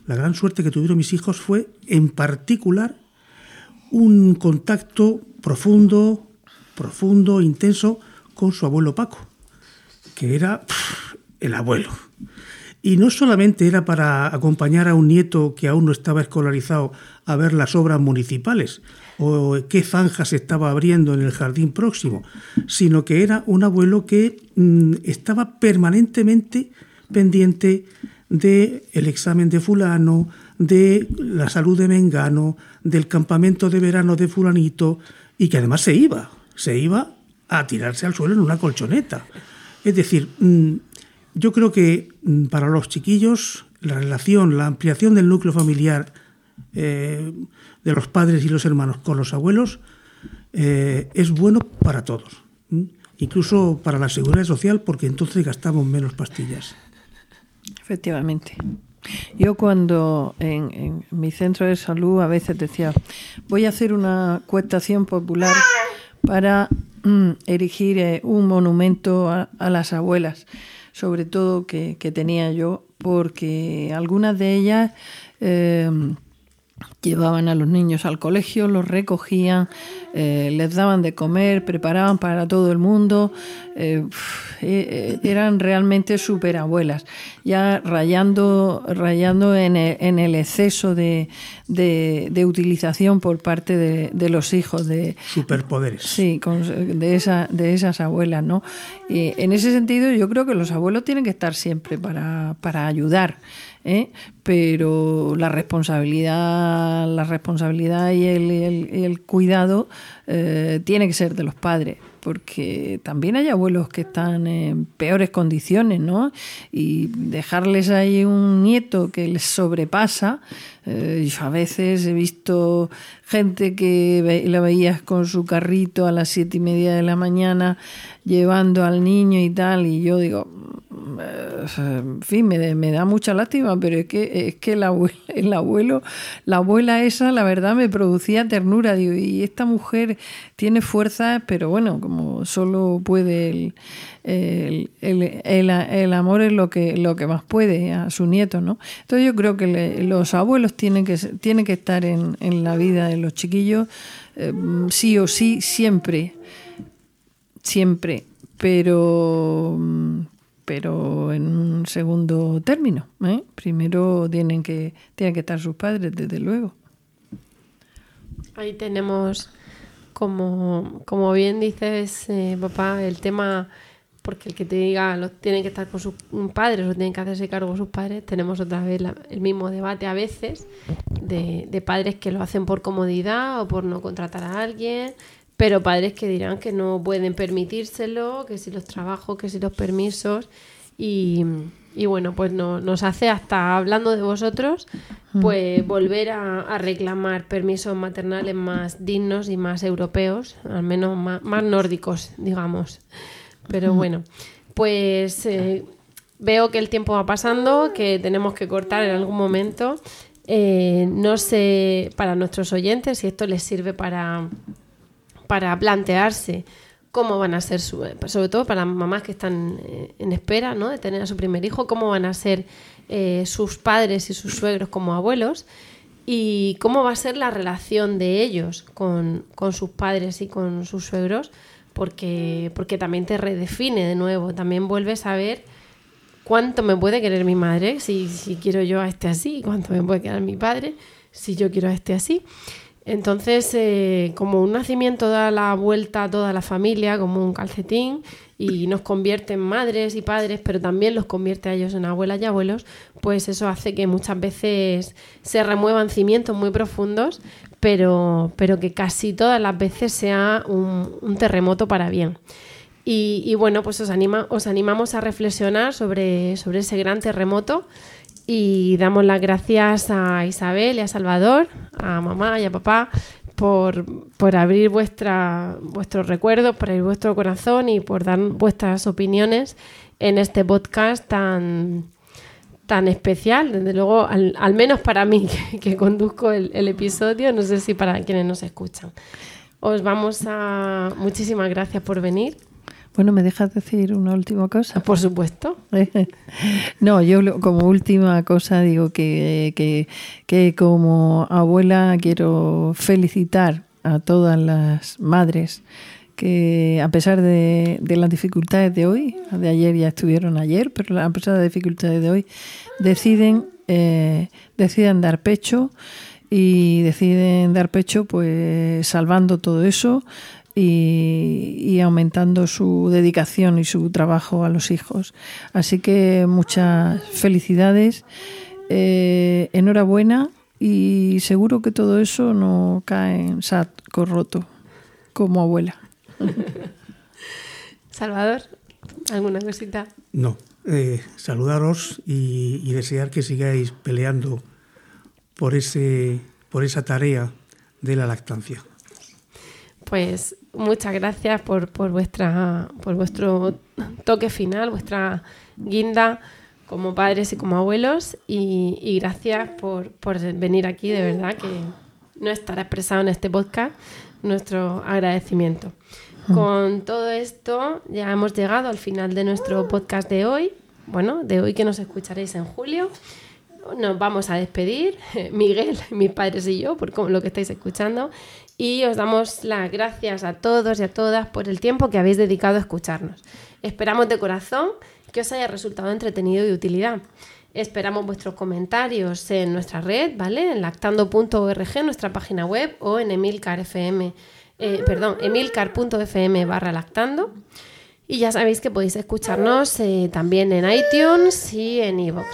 [0.07, 2.95] la gran suerte que tuvieron mis hijos fue, en particular,
[3.91, 6.27] un contacto profundo,
[6.75, 7.99] profundo, intenso
[8.33, 9.19] con su abuelo Paco,
[10.15, 10.65] que era
[11.39, 11.89] el abuelo.
[12.81, 16.91] Y no solamente era para acompañar a un nieto que aún no estaba escolarizado
[17.25, 18.81] a ver las obras municipales
[19.17, 22.23] o qué zanjas se estaba abriendo en el jardín próximo,
[22.67, 26.71] sino que era un abuelo que mm, estaba permanentemente
[27.11, 27.85] pendiente
[28.29, 34.27] del el examen de fulano, de la salud de Mengano, del campamento de verano de
[34.27, 34.99] fulanito,
[35.37, 36.31] y que además se iba.
[36.55, 37.15] se iba
[37.47, 39.25] a tirarse al suelo en una colchoneta.
[39.83, 40.73] Es decir, mm,
[41.35, 46.11] yo creo que mm, para los chiquillos la relación, la ampliación del núcleo familiar
[46.73, 47.31] eh,
[47.85, 49.79] de los padres y los hermanos con los abuelos
[50.51, 52.43] eh, es bueno para todos,
[53.17, 56.75] incluso para la seguridad social, porque entonces gastamos menos pastillas.
[57.79, 58.57] Efectivamente.
[59.37, 62.91] Yo cuando en, mi centro de salud a veces decía,
[63.47, 65.53] voy a hacer una cuestación popular
[66.21, 66.69] para
[67.03, 70.47] mm, erigir eh, un monumento a, las abuelas,
[70.91, 74.91] sobre todo que, que, tenía yo, porque algunas de ellas...
[75.39, 76.15] Eh,
[77.01, 79.69] llevaban a los niños al colegio, los recogían,
[80.13, 83.31] eh, les daban de comer, preparaban para todo el mundo,
[83.75, 84.03] eh,
[84.61, 87.05] eh, eran realmente superabuelas,
[87.45, 91.29] ya rayando, rayando en, el, en el exceso de,
[91.67, 96.01] de, de, utilización por parte de, de, los hijos de superpoderes.
[96.03, 98.63] Sí, con, de, esa, de esas abuelas, ¿no?
[99.07, 102.87] Y en ese sentido yo creo que los abuelos tienen que estar siempre para, para
[102.87, 103.37] ayudar.
[103.85, 104.11] ¿Eh?
[104.43, 109.87] pero la responsabilidad, la responsabilidad y el, cuidado
[110.27, 115.29] eh, tiene que ser de los padres porque también hay abuelos que están en peores
[115.29, 116.31] condiciones, ¿no?
[116.71, 120.41] Y dejarles ahí un nieto que les sobrepasa.
[120.87, 122.89] Eh, yo a veces he visto
[123.27, 127.15] gente que ve, la veías con su carrito a las siete y media de la
[127.15, 127.77] mañana
[128.25, 130.47] llevando al niño y tal, y yo digo,
[131.77, 136.03] en fin, me, da mucha lástima, pero es que, es que el, abuelo, el abuelo,
[136.45, 138.95] la abuela esa, la verdad me producía ternura.
[138.95, 140.17] Digo, y esta mujer
[140.55, 143.73] tiene fuerza, pero bueno, como solo puede
[144.23, 148.79] el, el, el amor es lo que, lo que más puede a su nieto, ¿no?
[149.01, 152.75] Entonces yo creo que le, los abuelos tienen que, tienen que estar en, en la
[152.75, 153.87] vida de los chiquillos,
[154.35, 154.53] eh,
[154.89, 156.33] sí o sí, siempre,
[157.65, 158.23] siempre,
[158.57, 159.77] pero
[160.65, 163.07] pero en un segundo término.
[163.23, 163.43] ¿eh?
[163.53, 166.73] Primero tienen que, tienen que estar sus padres, desde luego.
[168.55, 169.49] Ahí tenemos,
[170.13, 173.69] como, como bien dices, eh, papá, el tema,
[174.23, 176.15] porque el que te diga, los tienen que estar con sus
[176.53, 180.07] padres o tienen que hacerse cargo sus padres, tenemos otra vez la, el mismo debate
[180.07, 180.65] a veces
[181.21, 185.13] de, de padres que lo hacen por comodidad o por no contratar a alguien,
[185.57, 189.73] pero padres que dirán que no pueden permitírselo, que si los trabajos, que si los
[189.73, 190.49] permisos
[190.97, 191.45] y,
[191.95, 194.87] y bueno, pues no, nos hace hasta hablando de vosotros,
[195.41, 201.41] pues volver a, a, reclamar permisos maternales más dignos y más europeos, al menos más,
[201.43, 202.99] más nórdicos, digamos.
[203.67, 204.23] Pero bueno,
[204.73, 205.83] pues eh,
[206.39, 209.95] veo que el tiempo va pasando, que tenemos que cortar en algún momento.
[210.47, 214.47] Eh, no sé para nuestros oyentes si esto les sirve para
[215.47, 216.65] para plantearse
[217.11, 220.89] cómo van a ser, su, sobre todo para mamás que están eh, en espera ¿no?
[220.89, 222.65] de tener a su primer hijo, cómo van a ser
[223.07, 225.65] eh, sus padres y sus suegros como abuelos
[226.25, 230.85] y cómo va a ser la relación de ellos con, con sus padres y con
[230.85, 231.51] sus suegros,
[231.93, 235.63] porque, porque también te redefine de nuevo, también vuelves a ver
[236.43, 240.03] cuánto me puede querer mi madre si, si quiero yo a este así, cuánto me
[240.03, 240.95] puede querer mi padre
[241.31, 242.43] si yo quiero a este así.
[243.05, 248.23] Entonces, eh, como un nacimiento da la vuelta a toda la familia, como un calcetín,
[248.57, 252.41] y nos convierte en madres y padres, pero también los convierte a ellos en abuelas
[252.41, 252.85] y abuelos,
[253.21, 257.41] pues eso hace que muchas veces se remuevan cimientos muy profundos,
[257.79, 262.39] pero, pero que casi todas las veces sea un, un terremoto para bien.
[263.03, 267.85] Y, y, bueno, pues os, anima, os animamos a reflexionar sobre, sobre ese gran terremoto
[268.47, 271.67] y damos las gracias a Isabel y a Salvador,
[271.97, 273.09] a mamá y a papá,
[273.55, 274.05] por,
[274.37, 279.77] por abrir vuestra, vuestros recuerdos, por abrir vuestro corazón y por dar vuestras opiniones
[280.19, 282.05] en este podcast tan,
[282.85, 287.61] tan especial, desde luego, al, menos para mí que, que conduzco el, el, episodio, no
[287.61, 289.11] sé si para quienes nos escuchan.
[289.79, 291.11] Os vamos a...
[291.17, 292.57] Muchísimas gracias por venir.
[293.15, 294.99] Bueno, ¿me dejas decir una última cosa?
[294.99, 295.77] Por supuesto.
[296.99, 300.07] no, yo como última cosa digo que, que,
[300.45, 305.81] que, como abuela quiero felicitar a todas las madres
[306.35, 311.19] que a pesar de, de las dificultades de hoy, de ayer ya estuvieron ayer, pero
[311.19, 312.45] a pesar de las dificultades de hoy,
[312.99, 315.91] deciden, eh, deciden dar pecho
[316.49, 320.23] y deciden dar pecho pues salvando todo eso,
[320.75, 325.33] y, y, aumentando su dedicación y su trabajo a los hijos.
[325.71, 328.25] Así que muchas felicidades,
[328.89, 330.49] eh, enhorabuena
[330.79, 334.67] y seguro que todo eso no cae en saco roto
[335.33, 335.97] como abuela.
[338.11, 338.61] Salvador,
[339.31, 340.07] ¿alguna cosita?
[340.33, 344.61] No, eh, saludaros y, y desear que sigáis peleando
[345.55, 347.51] por, ese, por esa tarea
[348.01, 348.83] de la lactancia.
[350.03, 353.75] Pues muchas gracias por, por, vuestra, por vuestro
[354.23, 355.43] toque final, vuestra
[355.77, 356.39] guinda
[356.87, 361.67] como padres y como abuelos y, y gracias por, por venir aquí, de verdad que
[362.39, 363.93] no estará expresado en este podcast
[364.43, 365.91] nuestro agradecimiento.
[366.53, 370.73] Con todo esto ya hemos llegado al final de nuestro podcast de hoy,
[371.07, 373.09] bueno, de hoy que nos escucharéis en julio.
[373.97, 375.17] Nos vamos a despedir,
[375.51, 378.31] Miguel, mis padres y yo, por lo que estáis escuchando,
[378.77, 382.37] y os damos las gracias a todos y a todas por el tiempo que habéis
[382.37, 383.43] dedicado a escucharnos.
[383.81, 384.89] Esperamos de corazón
[385.31, 387.21] que os haya resultado entretenido y utilidad.
[387.73, 390.71] Esperamos vuestros comentarios en nuestra red, ¿vale?
[390.71, 394.33] En lactando.org, nuestra página web, o en Emilcar FM,
[394.79, 397.53] eh, perdón, emilcar.fm barra lactando.
[398.27, 402.47] Y ya sabéis que podéis escucharnos eh, también en iTunes y en iVoox.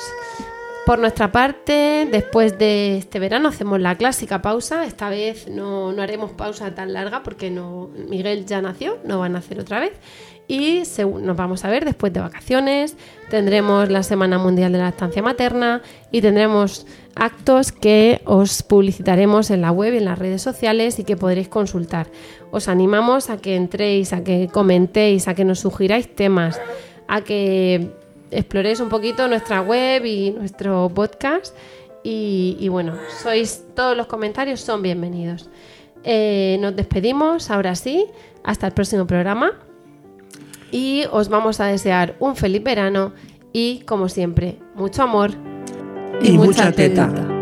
[0.86, 4.84] Por nuestra parte, después de este verano hacemos la clásica pausa.
[4.84, 7.51] Esta vez no, no haremos pausa tan larga porque
[8.09, 9.93] Miguel ya nació, no van a hacer otra vez.
[10.47, 10.84] Y
[11.21, 12.97] nos vamos a ver después de vacaciones,
[13.29, 19.61] tendremos la Semana Mundial de la Lactancia Materna y tendremos actos que os publicitaremos en
[19.61, 22.07] la web y en las redes sociales y que podréis consultar.
[22.49, 26.59] Os animamos a que entréis, a que comentéis, a que nos sugiráis temas,
[27.07, 28.00] a que
[28.32, 31.55] exploréis un poquito nuestra web y nuestro podcast.
[32.03, 35.49] Y, y bueno, sois todos los comentarios son bienvenidos.
[36.03, 38.07] Eh, nos despedimos, ahora sí,
[38.43, 39.53] hasta el próximo programa.
[40.71, 43.13] Y os vamos a desear un feliz verano
[43.53, 45.32] y, como siempre, mucho amor
[46.21, 47.40] Y mucha teta.